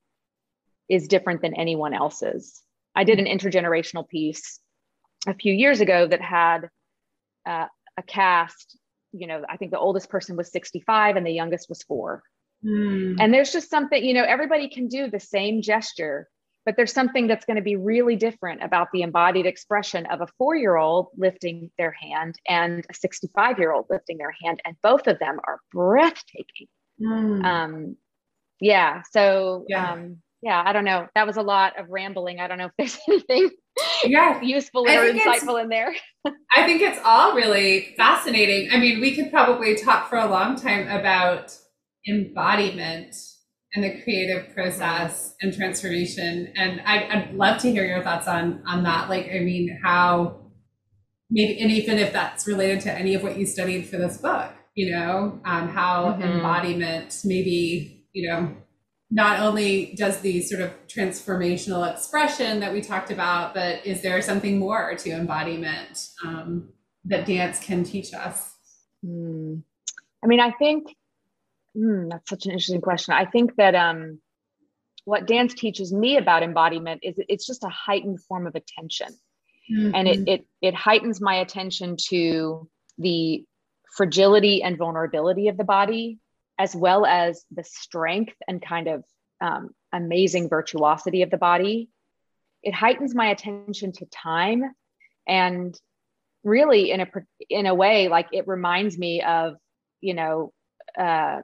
is 0.89 1.09
different 1.09 1.43
than 1.43 1.55
anyone 1.55 1.95
else's. 1.95 2.63
I 2.95 3.05
did 3.05 3.19
an 3.19 3.27
intergenerational 3.27 4.09
piece 4.09 4.59
a 5.27 5.35
few 5.35 5.53
years 5.53 5.81
ago 5.81 6.07
that 6.07 6.21
had 6.21 6.69
uh, 7.47 7.67
a 7.97 8.03
cast, 8.03 8.77
you 9.13 9.27
know, 9.27 9.43
I 9.49 9.57
think 9.57 9.71
the 9.71 9.79
oldest 9.79 10.09
person 10.09 10.37
was 10.37 10.51
65 10.51 11.17
and 11.17 11.27
the 11.27 11.31
youngest 11.31 11.69
was 11.69 11.83
four. 11.83 12.23
Mm. 12.65 13.17
And 13.19 13.33
there's 13.33 13.53
just 13.53 13.71
something, 13.71 14.03
you 14.03 14.15
know, 14.15 14.25
everybody 14.25 14.69
can 14.69 14.89
do 14.89 15.11
the 15.11 15.21
same 15.21 15.63
gesture, 15.63 16.29
but 16.67 16.77
there's 16.77 16.93
something 16.93 17.27
that's 17.27 17.45
going 17.45 17.57
to 17.57 17.63
be 17.63 17.77
really 17.77 18.17
different 18.17 18.63
about 18.63 18.89
the 18.93 19.03
embodied 19.03 19.47
expression 19.47 20.07
of 20.07 20.21
a 20.21 20.27
four 20.39 20.57
year 20.57 20.77
old 20.77 21.09
lifting 21.17 21.71
their 21.79 21.93
hand 21.93 22.37
and 22.49 22.85
a 22.91 22.95
65 22.95 23.59
year 23.59 23.73
old 23.73 23.87
lifting 23.89 24.19
their 24.19 24.35
hand. 24.43 24.61
And 24.65 24.77
both 24.83 25.07
of 25.07 25.19
them 25.19 25.41
are 25.47 25.61
breathtaking. 25.73 26.69
Mm. 27.01 27.45
Um, 27.45 27.97
yeah. 28.61 29.03
So, 29.11 29.65
yeah. 29.69 29.93
Um, 29.93 30.19
yeah, 30.43 30.63
I 30.65 30.73
don't 30.73 30.85
know. 30.85 31.07
That 31.15 31.27
was 31.27 31.37
a 31.37 31.43
lot 31.43 31.79
of 31.79 31.91
rambling. 31.91 32.41
I 32.41 32.49
don't 32.49 32.59
know 32.59 32.67
if 32.67 32.73
there's 32.79 32.99
anything 33.09 33.51
yeah. 34.05 34.41
useful 34.41 34.83
or 34.89 35.13
insightful 35.13 35.63
in 35.63 35.69
there. 35.69 35.95
I 36.57 36.65
think 36.65 36.81
it's 36.81 36.99
all 37.05 37.35
really 37.35 37.95
fascinating. 37.97 38.71
I 38.73 38.79
mean, 38.79 39.01
we 39.01 39.15
could 39.15 39.31
probably 39.31 39.77
talk 39.77 40.09
for 40.09 40.17
a 40.17 40.27
long 40.27 40.57
time 40.57 40.89
about 40.89 41.55
embodiment 42.09 43.15
and 43.75 43.85
the 43.85 44.03
creative 44.03 44.53
process 44.55 45.35
and 45.41 45.55
transformation. 45.55 46.53
And 46.57 46.81
I'd, 46.81 47.03
I'd 47.11 47.35
love 47.35 47.61
to 47.63 47.71
hear 47.71 47.85
your 47.85 48.03
thoughts 48.03 48.27
on 48.27 48.63
on 48.67 48.83
that. 48.85 49.09
Like, 49.09 49.27
I 49.27 49.41
mean, 49.41 49.79
how 49.83 50.41
maybe, 51.31 51.61
and 51.61 51.71
even 51.71 51.99
if 51.99 52.13
that's 52.13 52.47
related 52.47 52.81
to 52.83 52.93
any 52.93 53.15
of 53.15 53.23
what 53.23 53.39
you 53.39 53.47
studied 53.47 53.87
for 53.87 53.97
this 53.97 54.19
book, 54.19 54.53
you 54.75 54.93
know, 54.93 55.41
um, 55.45 55.69
how 55.69 56.13
mm-hmm. 56.13 56.23
embodiment 56.23 57.21
maybe, 57.25 58.07
you 58.13 58.29
know, 58.29 58.55
not 59.11 59.41
only 59.41 59.95
does 59.97 60.21
the 60.21 60.41
sort 60.41 60.63
of 60.63 60.71
transformational 60.87 61.91
expression 61.93 62.61
that 62.61 62.73
we 62.73 62.81
talked 62.81 63.11
about, 63.11 63.55
but 63.55 63.85
is 63.85 64.03
there 64.03 64.23
something 64.23 64.59
more 64.59 64.95
to 64.95 65.11
embodiment 65.11 66.07
um, 66.25 66.69
that 67.05 67.27
dance 67.27 67.59
can 67.59 67.83
teach 67.83 68.15
us? 68.15 68.55
Mm. 69.05 69.63
I 70.23 70.27
mean, 70.27 70.41
I 70.41 70.53
think 70.53 70.95
Mm, 71.77 72.11
that's 72.11 72.29
such 72.29 72.47
an 72.47 72.53
interesting 72.53 72.81
question. 72.81 73.15
I 73.15 73.25
think 73.27 73.57
that 73.57 73.75
um, 73.75 74.21
what 75.05 75.27
dance 75.27 75.55
teaches 75.55 75.93
me 75.93 76.17
about 76.17 76.43
embodiment 76.43 77.01
is 77.03 77.15
it's 77.19 77.47
just 77.47 77.65
a 77.65 77.69
heightened 77.69 78.23
form 78.25 78.47
of 78.47 78.55
attention, 78.55 79.09
mm-hmm. 79.73 79.95
and 79.95 80.09
it, 80.09 80.29
it 80.29 80.47
it 80.61 80.75
heightens 80.75 81.21
my 81.21 81.37
attention 81.37 81.97
to 82.09 82.69
the 82.99 83.45
fragility 83.97 84.63
and 84.63 84.79
vulnerability 84.79 85.49
of 85.49 85.57
the 85.57 85.65
body, 85.65 86.19
as 86.59 86.75
well 86.75 87.07
as 87.07 87.45
the 87.51 87.65
strength 87.65 88.35
and 88.49 88.61
kind 88.61 88.89
of 88.89 89.05
um, 89.41 89.71
amazing 89.93 90.49
virtuosity 90.49 91.23
of 91.23 91.31
the 91.31 91.39
body. 91.39 91.89
It 92.63 92.75
heightens 92.75 93.15
my 93.15 93.31
attention 93.31 93.93
to 93.93 94.07
time, 94.07 94.65
and 95.27 95.79
really, 96.43 96.91
in 96.91 97.01
a 97.01 97.07
in 97.49 97.67
a 97.67 97.75
way, 97.75 98.09
like 98.09 98.29
it 98.33 98.49
reminds 98.49 98.99
me 98.99 99.23
of 99.23 99.55
you 100.01 100.15
know 100.15 100.53
uh, 100.99 101.41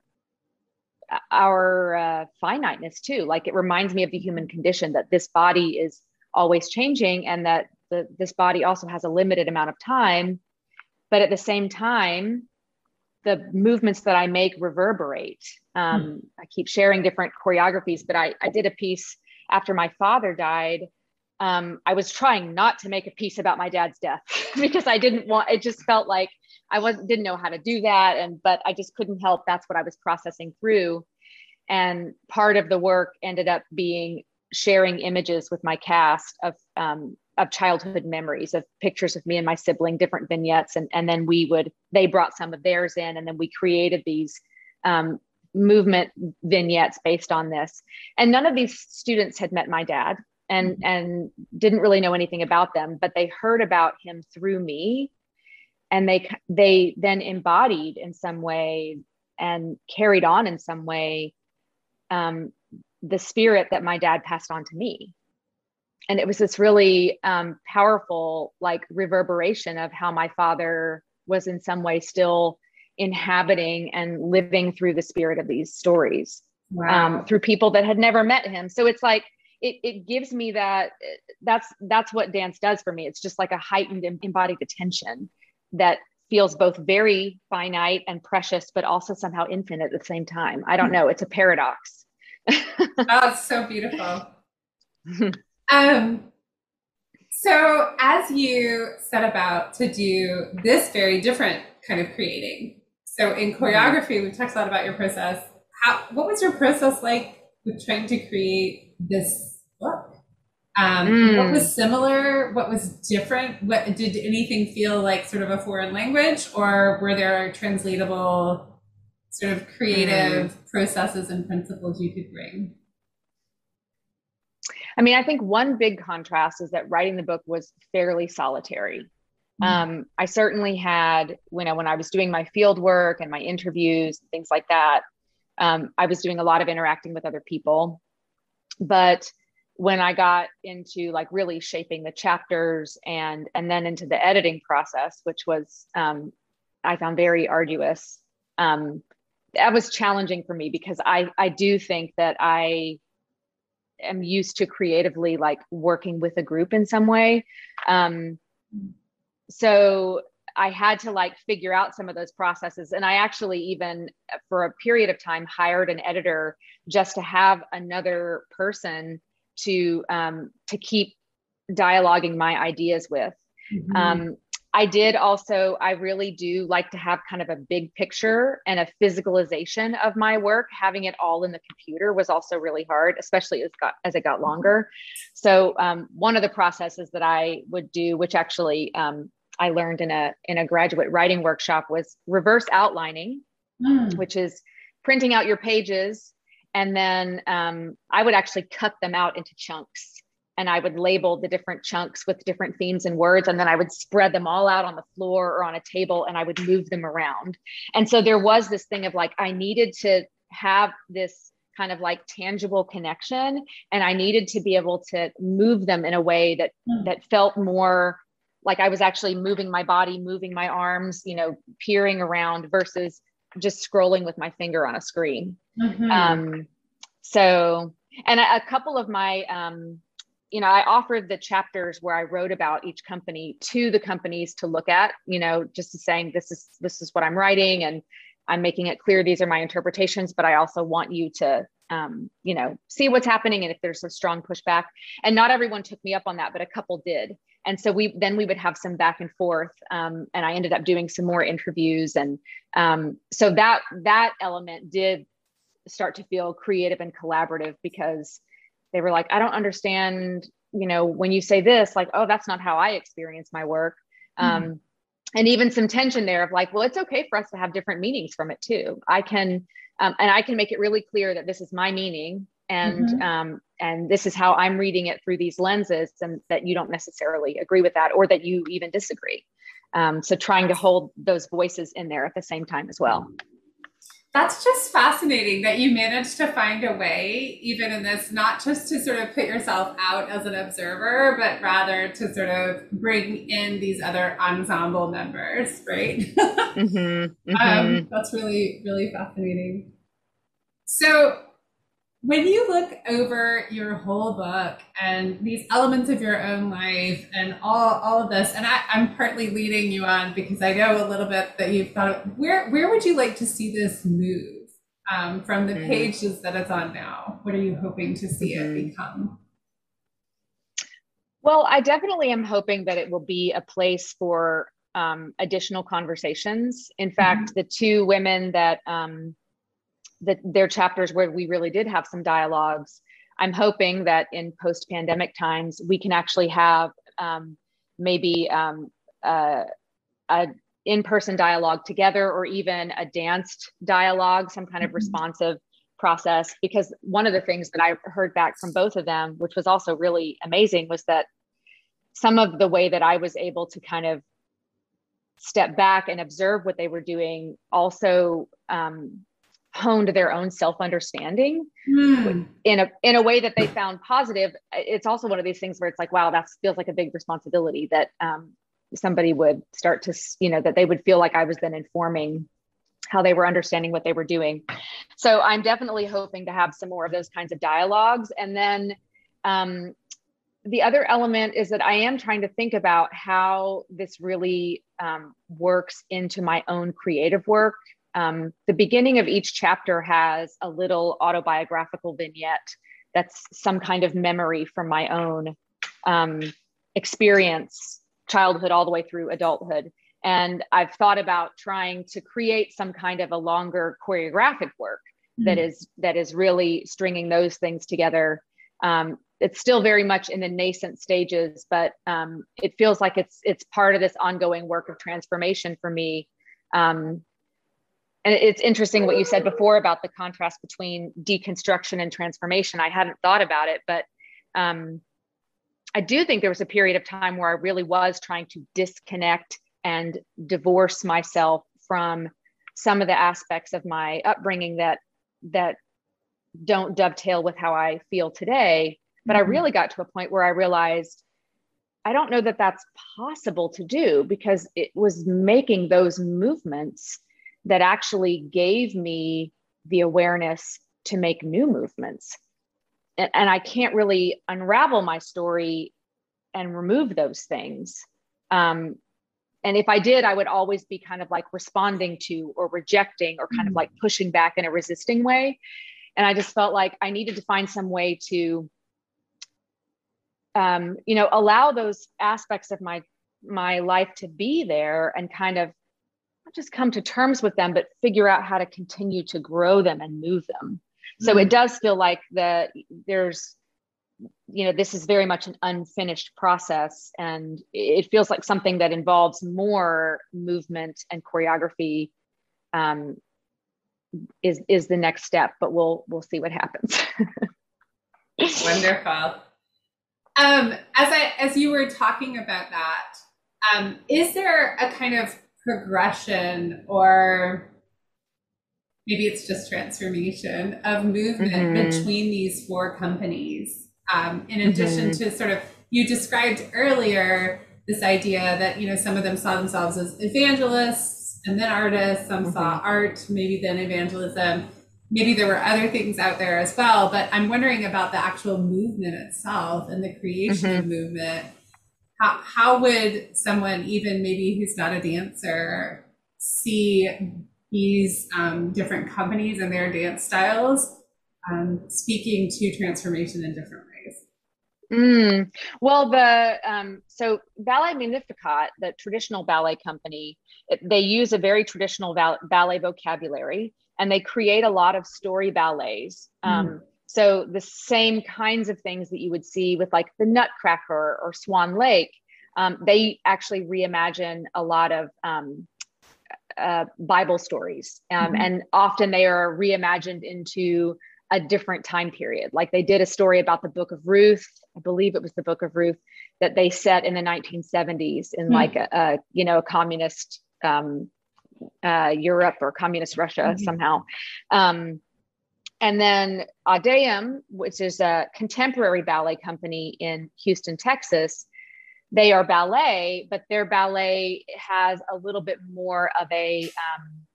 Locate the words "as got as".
183.63-184.15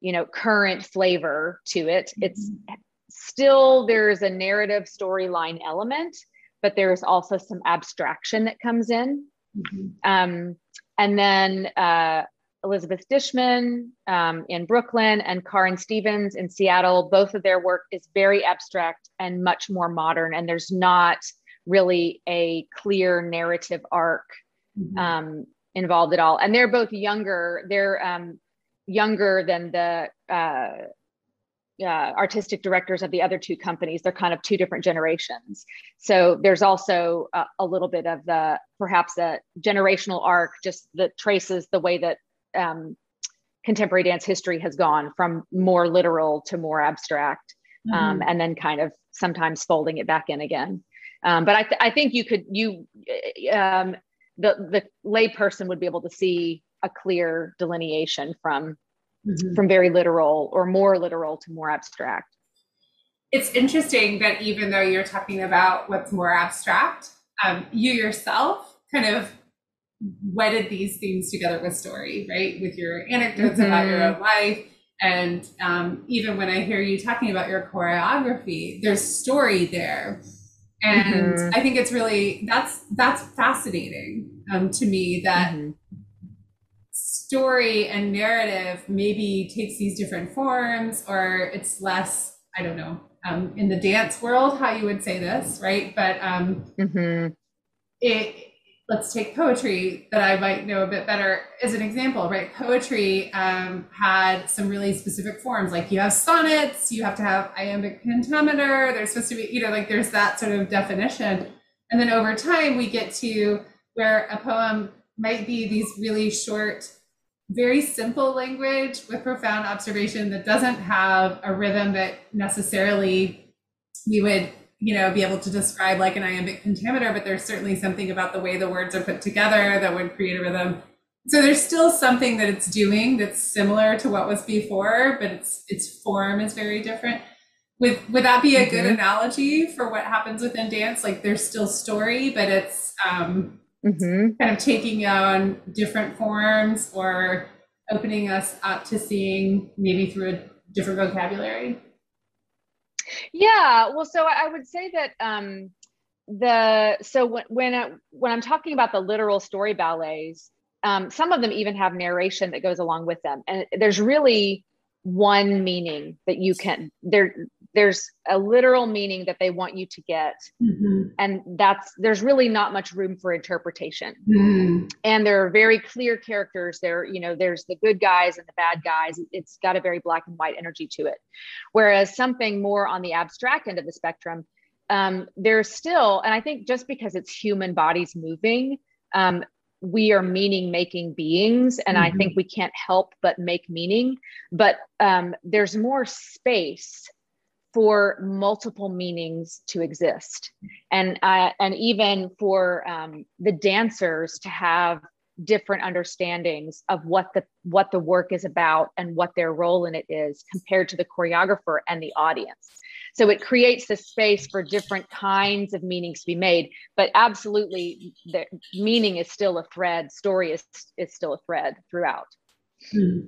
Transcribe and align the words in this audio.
you 0.00 0.12
know, 0.12 0.24
current 0.24 0.84
flavor 0.84 1.60
to 1.66 1.88
it. 1.88 2.12
Mm-hmm. 2.16 2.24
It's 2.24 2.50
still, 3.10 3.86
there's 3.86 4.22
a 4.22 4.30
narrative 4.30 4.84
storyline 4.84 5.60
element, 5.66 6.16
but 6.62 6.76
there's 6.76 7.02
also 7.02 7.36
some 7.38 7.60
abstraction 7.66 8.44
that 8.44 8.60
comes 8.60 8.90
in. 8.90 9.26
Mm-hmm. 9.56 10.10
Um, 10.10 10.56
and 10.96 11.18
then 11.18 11.66
uh, 11.76 12.22
Elizabeth 12.62 13.08
Dishman 13.08 13.90
um, 14.06 14.44
in 14.48 14.66
Brooklyn 14.66 15.20
and 15.20 15.46
Karin 15.46 15.76
Stevens 15.76 16.34
in 16.34 16.50
Seattle, 16.50 17.08
both 17.10 17.34
of 17.34 17.42
their 17.42 17.58
work 17.58 17.82
is 17.90 18.08
very 18.14 18.44
abstract 18.44 19.08
and 19.18 19.42
much 19.42 19.70
more 19.70 19.88
modern. 19.88 20.34
And 20.34 20.48
there's 20.48 20.70
not 20.70 21.18
really 21.66 22.22
a 22.28 22.66
clear 22.76 23.22
narrative 23.22 23.80
arc 23.90 24.28
mm-hmm. 24.78 24.98
um, 24.98 25.46
involved 25.74 26.12
at 26.12 26.20
all. 26.20 26.36
And 26.36 26.54
they're 26.54 26.70
both 26.70 26.92
younger. 26.92 27.64
They're 27.68 28.04
um, 28.04 28.38
younger 28.86 29.42
than 29.46 29.70
the 29.70 30.08
uh, 30.28 30.70
uh, 31.82 32.12
artistic 32.16 32.62
directors 32.62 33.02
of 33.02 33.10
the 33.10 33.22
other 33.22 33.38
two 33.38 33.56
companies. 33.56 34.02
They're 34.02 34.12
kind 34.12 34.34
of 34.34 34.42
two 34.42 34.58
different 34.58 34.84
generations. 34.84 35.64
So 35.96 36.38
there's 36.42 36.60
also 36.60 37.28
a, 37.32 37.44
a 37.58 37.64
little 37.64 37.88
bit 37.88 38.06
of 38.06 38.24
the 38.26 38.58
perhaps 38.78 39.16
a 39.16 39.38
generational 39.60 40.20
arc, 40.22 40.50
just 40.62 40.88
that 40.94 41.16
traces 41.16 41.68
the 41.72 41.80
way 41.80 41.96
that 41.98 42.18
um, 42.56 42.96
contemporary 43.64 44.02
dance 44.02 44.24
history 44.24 44.58
has 44.60 44.76
gone 44.76 45.12
from 45.16 45.44
more 45.52 45.88
literal 45.88 46.42
to 46.46 46.58
more 46.58 46.80
abstract, 46.80 47.54
um, 47.92 47.98
mm-hmm. 47.98 48.22
um, 48.22 48.28
and 48.28 48.40
then 48.40 48.54
kind 48.54 48.80
of 48.80 48.92
sometimes 49.12 49.64
folding 49.64 49.98
it 49.98 50.06
back 50.06 50.24
in 50.28 50.40
again. 50.40 50.82
Um, 51.24 51.44
but 51.44 51.54
I, 51.54 51.62
th- 51.62 51.80
I 51.80 51.90
think 51.90 52.14
you 52.14 52.24
could 52.24 52.44
you 52.50 52.86
um, 53.52 53.96
the 54.38 54.54
the 54.70 54.82
layperson 55.04 55.68
would 55.68 55.80
be 55.80 55.86
able 55.86 56.02
to 56.02 56.10
see 56.10 56.62
a 56.82 56.88
clear 56.88 57.54
delineation 57.58 58.34
from 58.40 58.76
mm-hmm. 59.26 59.54
from 59.54 59.68
very 59.68 59.90
literal 59.90 60.48
or 60.52 60.64
more 60.64 60.98
literal 60.98 61.36
to 61.36 61.52
more 61.52 61.70
abstract. 61.70 62.36
It's 63.32 63.54
interesting 63.54 64.18
that 64.20 64.42
even 64.42 64.70
though 64.70 64.80
you're 64.80 65.04
talking 65.04 65.42
about 65.42 65.88
what's 65.88 66.10
more 66.10 66.34
abstract, 66.34 67.10
um, 67.44 67.66
you 67.70 67.92
yourself 67.92 68.76
kind 68.92 69.14
of 69.14 69.30
wedded 70.22 70.70
these 70.70 70.98
themes 70.98 71.30
together 71.30 71.60
with 71.62 71.76
story, 71.76 72.26
right? 72.28 72.60
With 72.60 72.76
your 72.76 73.06
anecdotes 73.10 73.58
mm-hmm. 73.58 73.62
about 73.62 73.86
your 73.86 74.02
own 74.02 74.20
life. 74.20 74.64
And 75.02 75.46
um, 75.62 76.04
even 76.08 76.36
when 76.36 76.48
I 76.48 76.60
hear 76.60 76.80
you 76.80 76.98
talking 76.98 77.30
about 77.30 77.48
your 77.48 77.70
choreography, 77.72 78.80
there's 78.82 79.02
story 79.02 79.66
there. 79.66 80.22
And 80.82 81.14
mm-hmm. 81.14 81.50
I 81.54 81.60
think 81.60 81.76
it's 81.76 81.92
really 81.92 82.46
that's 82.48 82.80
that's 82.96 83.22
fascinating 83.34 84.44
um, 84.52 84.70
to 84.70 84.86
me 84.86 85.22
that 85.24 85.52
mm-hmm 85.52 85.70
story 87.30 87.86
and 87.86 88.12
narrative 88.12 88.82
maybe 88.88 89.48
takes 89.54 89.78
these 89.78 89.96
different 89.96 90.34
forms 90.34 91.04
or 91.06 91.50
it's 91.54 91.80
less 91.80 92.40
i 92.58 92.62
don't 92.62 92.76
know 92.76 93.00
um, 93.24 93.52
in 93.56 93.68
the 93.68 93.76
dance 93.76 94.20
world 94.20 94.58
how 94.58 94.72
you 94.72 94.84
would 94.84 95.00
say 95.00 95.20
this 95.20 95.60
right 95.62 95.94
but 95.94 96.20
um, 96.20 96.64
mm-hmm. 96.76 97.28
it 98.00 98.49
let's 98.90 99.12
take 99.12 99.36
poetry 99.36 100.08
that 100.10 100.20
i 100.20 100.38
might 100.38 100.66
know 100.66 100.82
a 100.82 100.86
bit 100.86 101.06
better 101.06 101.42
as 101.62 101.74
an 101.74 101.80
example 101.80 102.28
right? 102.28 102.52
Poetry 102.54 103.32
um, 103.32 103.86
had 103.96 104.50
some 104.50 104.68
really 104.68 104.92
specific 104.92 105.40
forms 105.40 105.72
like 105.72 105.90
you 105.90 106.00
have 106.00 106.12
sonnets 106.12 106.90
you 106.90 107.04
have 107.04 107.14
to 107.14 107.22
have 107.22 107.52
iambic 107.56 108.02
pentameter 108.02 108.92
there's 108.92 109.12
supposed 109.12 109.28
to 109.30 109.36
be 109.36 109.48
you 109.50 109.62
know 109.62 109.70
like 109.70 109.88
there's 109.88 110.10
that 110.10 110.38
sort 110.38 110.52
of 110.52 110.68
definition. 110.68 111.46
And 111.90 112.00
then 112.00 112.10
over 112.10 112.34
time 112.34 112.76
we 112.76 112.88
get 112.88 113.12
to 113.14 113.60
where 113.94 114.26
a 114.26 114.36
poem 114.38 114.90
might 115.18 115.46
be 115.46 115.68
these 115.68 115.88
really 115.98 116.30
short 116.30 116.90
very 117.50 117.80
simple 117.80 118.32
language 118.32 119.02
with 119.08 119.24
profound 119.24 119.66
observation 119.66 120.30
that 120.30 120.44
doesn't 120.44 120.76
have 120.76 121.40
a 121.42 121.52
rhythm 121.52 121.92
that 121.92 122.14
necessarily 122.32 123.52
we 124.08 124.20
would 124.22 124.50
you 124.80 124.94
know 124.94 125.12
be 125.12 125.22
able 125.22 125.38
to 125.38 125.50
describe 125.50 125.98
like 125.98 126.16
an 126.16 126.22
iambic 126.22 126.62
pentameter 126.62 127.12
but 127.12 127.24
there's 127.24 127.44
certainly 127.44 127.76
something 127.76 128.10
about 128.10 128.32
the 128.32 128.40
way 128.40 128.56
the 128.56 128.68
words 128.68 128.94
are 128.94 129.02
put 129.02 129.20
together 129.22 129.78
that 129.78 129.94
would 129.94 130.14
create 130.16 130.38
a 130.38 130.42
rhythm 130.42 130.82
so 131.26 131.42
there's 131.42 131.62
still 131.62 131.90
something 131.90 132.38
that 132.38 132.48
it's 132.48 132.66
doing 132.66 133.16
that's 133.18 133.40
similar 133.40 133.98
to 133.98 134.08
what 134.08 134.26
was 134.26 134.42
before 134.42 135.16
but 135.20 135.30
its 135.30 135.64
its 135.68 136.02
form 136.02 136.40
is 136.40 136.54
very 136.54 136.82
different 136.82 137.20
would 137.78 137.98
would 138.12 138.24
that 138.24 138.42
be 138.42 138.56
a 138.56 138.60
mm-hmm. 138.60 138.70
good 138.70 138.86
analogy 138.86 139.66
for 139.66 139.90
what 139.90 140.04
happens 140.04 140.42
within 140.42 140.68
dance 140.70 141.04
like 141.04 141.22
there's 141.22 141.46
still 141.46 141.66
story 141.66 142.30
but 142.30 142.48
it's 142.48 142.94
um 143.08 143.60
mm-hmm. 143.84 144.28
kind 144.40 144.56
of 144.56 144.58
taking 144.58 145.06
on 145.06 145.60
different 145.72 146.16
forms 146.16 146.90
or 146.94 147.46
opening 147.90 148.30
us 148.30 148.56
up 148.62 148.84
to 148.84 148.98
seeing 148.98 149.70
maybe 149.76 150.10
through 150.10 150.30
a 150.30 150.42
different 150.72 150.98
vocabulary? 150.98 151.78
Yeah, 153.32 153.90
well, 153.94 154.04
so 154.04 154.24
I 154.24 154.48
would 154.48 154.66
say 154.66 154.90
that 154.94 155.10
um, 155.20 155.70
the 156.28 156.98
so 157.02 157.26
when 157.26 157.44
when, 157.48 157.74
I, 157.74 157.90
when 158.10 158.32
I'm 158.32 158.40
talking 158.40 158.72
about 158.72 158.92
the 158.92 159.00
literal 159.00 159.40
story 159.40 159.74
ballets, 159.74 160.50
um, 160.82 161.10
some 161.10 161.32
of 161.32 161.40
them 161.42 161.52
even 161.52 161.76
have 161.76 161.94
narration 161.94 162.52
that 162.52 162.62
goes 162.62 162.78
along 162.78 163.06
with 163.06 163.22
them, 163.22 163.42
and 163.46 163.66
there's 163.78 164.00
really 164.00 164.64
one 165.02 165.64
meaning 165.64 166.18
that 166.26 166.38
you 166.38 166.54
can 166.56 166.90
there 167.02 167.34
there's 167.74 168.10
a 168.28 168.38
literal 168.38 168.86
meaning 168.86 169.24
that 169.26 169.36
they 169.38 169.50
want 169.50 169.76
you 169.76 169.86
to 169.86 170.02
get. 170.02 170.34
Mm-hmm. 170.62 171.08
and 171.18 171.42
that's 171.58 171.92
there's 171.98 172.22
really 172.22 172.48
not 172.48 172.72
much 172.72 172.92
room 172.92 173.16
for 173.16 173.32
interpretation. 173.32 174.14
Mm-hmm. 174.28 174.86
and 175.04 175.26
there 175.26 175.44
are 175.44 175.50
very 175.50 175.78
clear 175.78 176.16
characters 176.16 176.80
there. 176.80 177.04
You 177.04 177.20
know 177.20 177.34
there's 177.34 177.64
the 177.66 177.76
good 177.76 178.00
guys 178.00 178.38
and 178.38 178.46
the 178.46 178.52
bad 178.56 178.82
guys. 178.82 179.18
It's 179.32 179.58
got 179.62 179.76
a 179.76 179.80
very 179.80 180.00
black 180.00 180.24
and 180.26 180.36
white 180.38 180.54
energy 180.58 180.88
to 180.92 181.06
it. 181.06 181.18
Whereas 181.72 182.16
something 182.16 182.62
more 182.62 182.86
on 182.86 183.02
the 183.02 183.12
abstract 183.12 183.68
end 183.68 183.78
of 183.78 183.86
the 183.86 183.92
spectrum 183.92 184.46
um, 184.88 185.28
there's 185.36 185.72
still 185.72 186.20
and 186.20 186.34
i 186.34 186.40
think 186.40 186.66
just 186.66 186.88
because 186.88 187.14
it's 187.14 187.30
human 187.32 187.74
bodies 187.74 188.16
moving 188.16 188.76
um, 189.14 189.44
we 189.80 190.12
are 190.12 190.22
meaning 190.22 190.70
making 190.70 191.14
beings. 191.14 191.78
And 191.78 191.96
mm-hmm. 191.96 192.06
i 192.06 192.10
think 192.16 192.34
we 192.36 192.44
can't 192.44 192.72
help 192.74 193.14
but 193.22 193.38
make 193.38 193.68
meaning. 193.68 194.16
But 194.52 194.76
um, 194.98 195.34
there's 195.42 195.76
more 195.76 196.04
space 196.04 197.08
for 197.72 198.18
multiple 198.22 198.88
meanings 198.88 199.62
to 199.68 199.82
exist. 199.82 200.52
And 200.90 201.18
uh, 201.22 201.50
and 201.60 201.74
even 201.74 202.30
for 202.38 202.86
um, 202.88 203.24
the 203.38 203.52
dancers 203.52 204.38
to 204.40 204.48
have 204.48 205.00
different 205.44 205.82
understandings 205.82 206.82
of 206.88 207.04
what 207.04 207.28
the 207.34 207.42
what 207.62 207.90
the 207.90 207.98
work 207.98 208.32
is 208.32 208.44
about 208.44 208.88
and 208.96 209.16
what 209.16 209.30
their 209.36 209.52
role 209.52 209.86
in 209.86 209.94
it 209.94 210.04
is 210.08 210.44
compared 210.50 210.88
to 210.88 210.96
the 210.96 211.04
choreographer 211.04 211.78
and 211.88 212.02
the 212.02 212.12
audience. 212.16 212.68
So 213.14 213.28
it 213.28 213.40
creates 213.40 213.86
the 213.86 213.96
space 213.96 214.46
for 214.46 214.62
different 214.62 215.08
kinds 215.10 215.74
of 215.74 215.82
meanings 215.82 216.20
to 216.20 216.26
be 216.26 216.34
made 216.34 216.70
but 216.96 217.10
absolutely 217.14 218.12
the 218.26 218.44
meaning 218.74 219.16
is 219.16 219.30
still 219.30 219.58
a 219.58 219.64
thread 219.72 220.12
story 220.12 220.52
is 220.52 220.62
is 220.96 221.14
still 221.14 221.34
a 221.34 221.38
thread 221.46 221.76
throughout. 221.90 222.26
Hmm. 222.92 223.20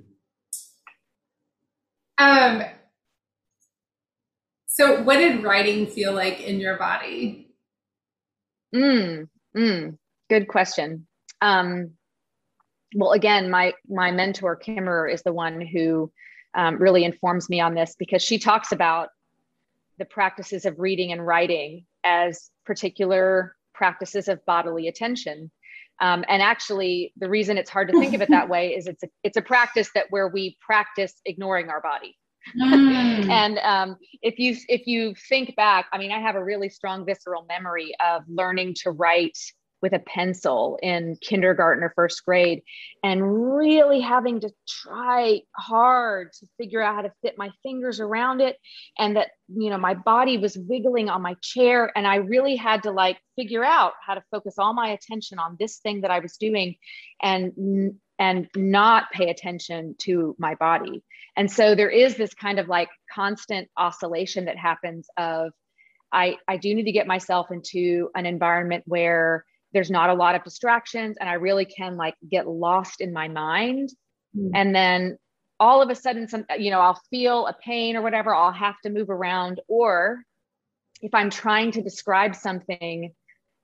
um 2.17 2.63
so, 4.73 5.03
what 5.03 5.17
did 5.17 5.43
writing 5.43 5.85
feel 5.85 6.13
like 6.13 6.41
in 6.41 6.59
your 6.59 6.77
body? 6.77 7.51
Mm, 8.73 9.27
mm, 9.55 9.97
good 10.31 10.47
question. 10.47 11.05
Um, 11.41 11.91
well, 12.95 13.11
again, 13.11 13.51
my 13.51 13.73
my 13.87 14.09
mentor 14.09 14.57
Kimerer 14.57 15.13
is 15.13 15.21
the 15.21 15.31
one 15.31 15.61
who 15.61 16.11
um, 16.55 16.77
really 16.77 17.03
informs 17.03 17.51
me 17.51 17.61
on 17.61 17.75
this 17.75 17.95
because 17.99 18.23
she 18.23 18.39
talks 18.39 18.71
about 18.71 19.09
the 19.99 20.05
practices 20.05 20.65
of 20.65 20.79
reading 20.79 21.11
and 21.11 21.23
writing 21.23 21.85
as 22.03 22.49
particular 22.65 23.55
practices 23.75 24.27
of 24.27 24.43
bodily 24.47 24.87
attention. 24.87 25.51
Um, 26.01 26.25
and 26.27 26.41
actually, 26.41 27.13
the 27.17 27.29
reason 27.29 27.59
it's 27.59 27.69
hard 27.69 27.89
to 27.89 27.99
think 27.99 28.15
of 28.15 28.23
it 28.23 28.29
that 28.29 28.49
way 28.55 28.73
is 28.73 28.87
it's 28.87 29.03
a, 29.03 29.07
it's 29.21 29.37
a 29.37 29.41
practice 29.43 29.91
that 29.93 30.07
where 30.09 30.29
we 30.29 30.57
practice 30.65 31.13
ignoring 31.25 31.69
our 31.69 31.79
body. 31.79 32.17
Mm. 32.57 33.29
and 33.29 33.59
um, 33.59 33.97
if 34.21 34.39
you 34.39 34.55
if 34.67 34.87
you 34.87 35.15
think 35.29 35.55
back, 35.55 35.87
I 35.91 35.97
mean, 35.97 36.11
I 36.11 36.19
have 36.19 36.35
a 36.35 36.43
really 36.43 36.69
strong 36.69 37.05
visceral 37.05 37.45
memory 37.47 37.93
of 38.05 38.23
learning 38.27 38.75
to 38.83 38.91
write 38.91 39.37
with 39.81 39.91
a 39.91 39.99
pencil 39.99 40.79
in 40.81 41.17
kindergarten 41.19 41.83
or 41.83 41.91
first 41.93 42.23
grade 42.23 42.63
and 43.03 43.53
really 43.53 43.99
having 43.99 44.39
to 44.39 44.49
try 44.65 45.41
hard 45.57 46.31
to 46.31 46.47
figure 46.57 46.81
out 46.81 46.95
how 46.95 47.01
to 47.01 47.11
fit 47.21 47.37
my 47.37 47.51
fingers 47.61 47.99
around 47.99 48.39
it 48.39 48.55
and 48.97 49.17
that 49.17 49.31
you 49.49 49.69
know 49.69 49.77
my 49.77 49.93
body 49.93 50.37
was 50.37 50.57
wiggling 50.57 51.09
on 51.09 51.21
my 51.21 51.35
chair 51.41 51.91
and 51.97 52.07
i 52.07 52.15
really 52.15 52.55
had 52.55 52.81
to 52.81 52.91
like 52.91 53.17
figure 53.35 53.63
out 53.63 53.91
how 54.01 54.13
to 54.13 54.23
focus 54.31 54.55
all 54.57 54.73
my 54.73 54.87
attention 54.91 55.37
on 55.37 55.57
this 55.59 55.79
thing 55.79 55.99
that 55.99 56.11
i 56.11 56.19
was 56.19 56.37
doing 56.37 56.75
and 57.21 57.51
and 58.19 58.47
not 58.55 59.11
pay 59.11 59.29
attention 59.29 59.95
to 59.99 60.35
my 60.37 60.55
body. 60.55 61.03
And 61.35 61.51
so 61.51 61.75
there 61.75 61.89
is 61.89 62.15
this 62.15 62.33
kind 62.33 62.59
of 62.59 62.67
like 62.67 62.89
constant 63.13 63.69
oscillation 63.77 64.45
that 64.45 64.57
happens 64.57 65.07
of 65.17 65.51
I, 66.11 66.37
I 66.47 66.57
do 66.57 66.73
need 66.75 66.83
to 66.83 66.91
get 66.91 67.07
myself 67.07 67.47
into 67.49 68.09
an 68.15 68.27
environment 68.27 68.83
where 68.85 69.45
there's 69.73 69.89
not 69.89 70.11
a 70.11 70.13
lot 70.13 70.35
of 70.35 70.43
distractions 70.43 71.17
and 71.19 71.27
I 71.27 71.33
really 71.33 71.65
can 71.65 71.97
like 71.97 72.13
get 72.29 72.47
lost 72.47 73.01
in 73.01 73.11
my 73.11 73.27
mind. 73.27 73.89
Mm. 74.37 74.51
And 74.53 74.75
then 74.75 75.17
all 75.59 75.81
of 75.81 75.89
a 75.89 75.95
sudden 75.95 76.27
some 76.27 76.45
you 76.57 76.69
know 76.69 76.79
I'll 76.79 77.01
feel 77.09 77.47
a 77.47 77.53
pain 77.53 77.95
or 77.95 78.01
whatever, 78.01 78.33
I'll 78.33 78.51
have 78.51 78.79
to 78.83 78.91
move 78.91 79.09
around 79.09 79.59
or 79.67 80.21
if 81.01 81.13
I'm 81.13 81.29
trying 81.29 81.71
to 81.71 81.81
describe 81.81 82.35
something 82.35 83.11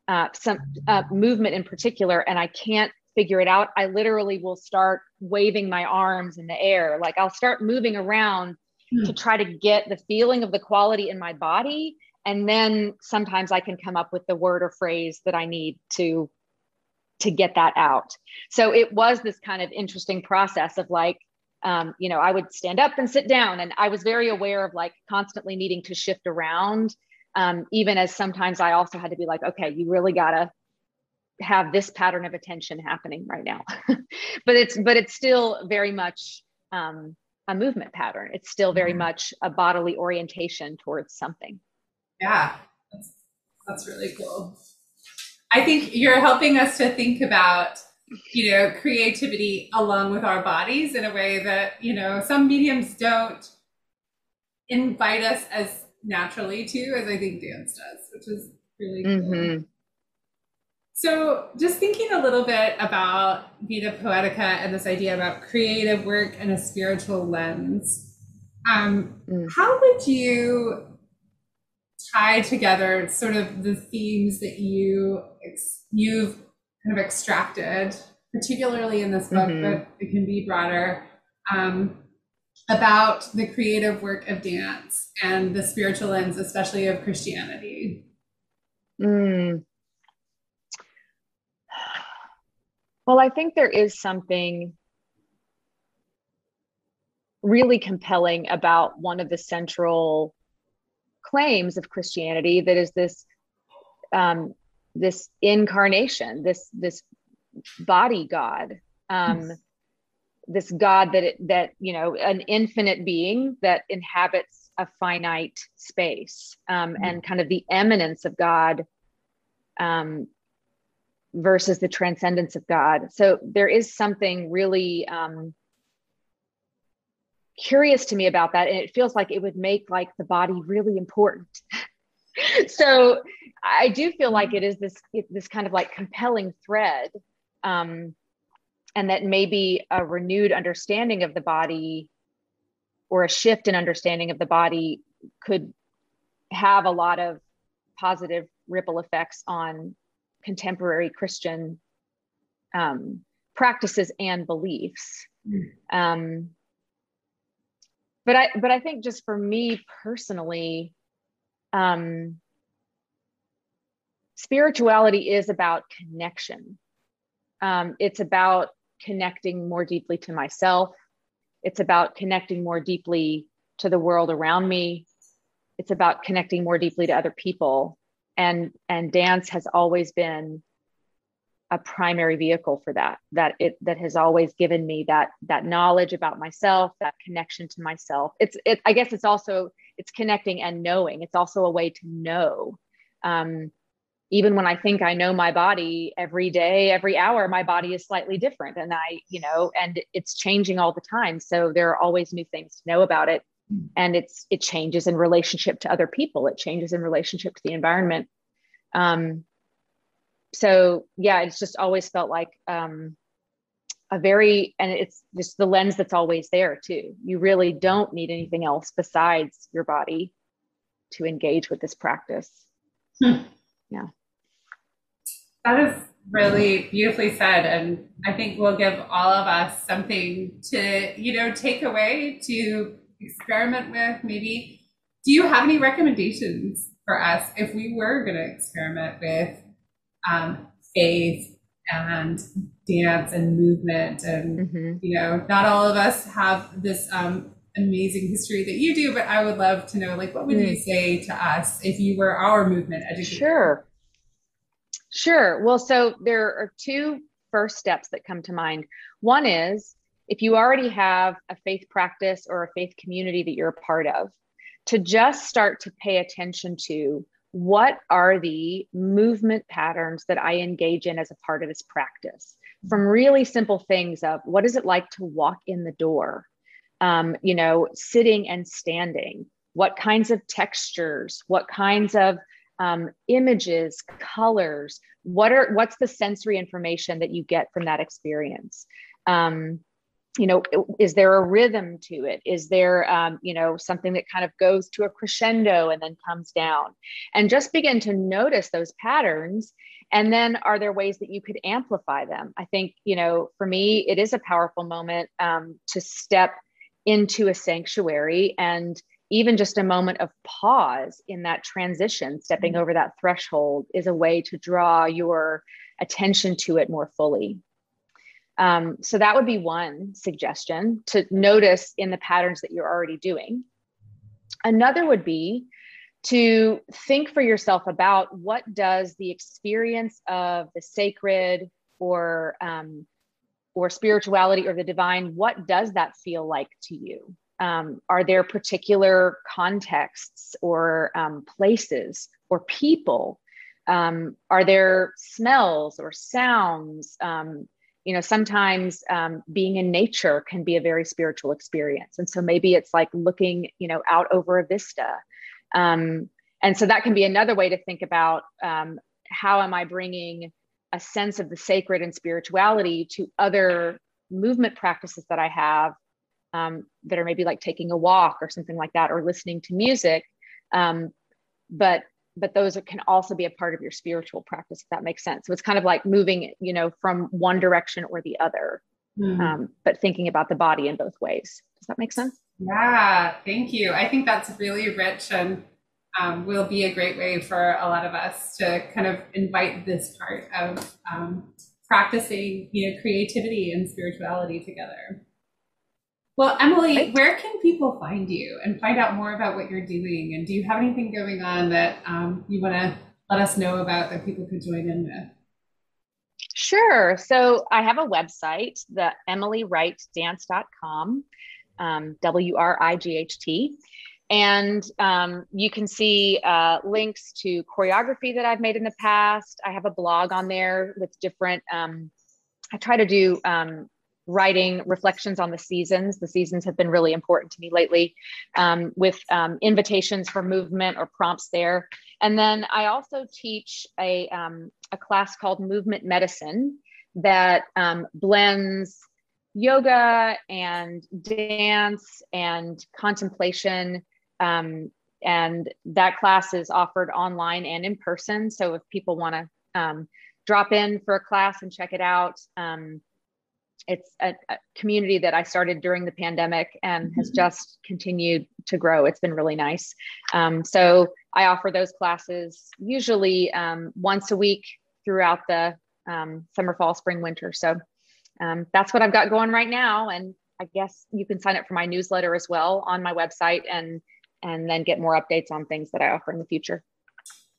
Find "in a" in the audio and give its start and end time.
50.96-51.14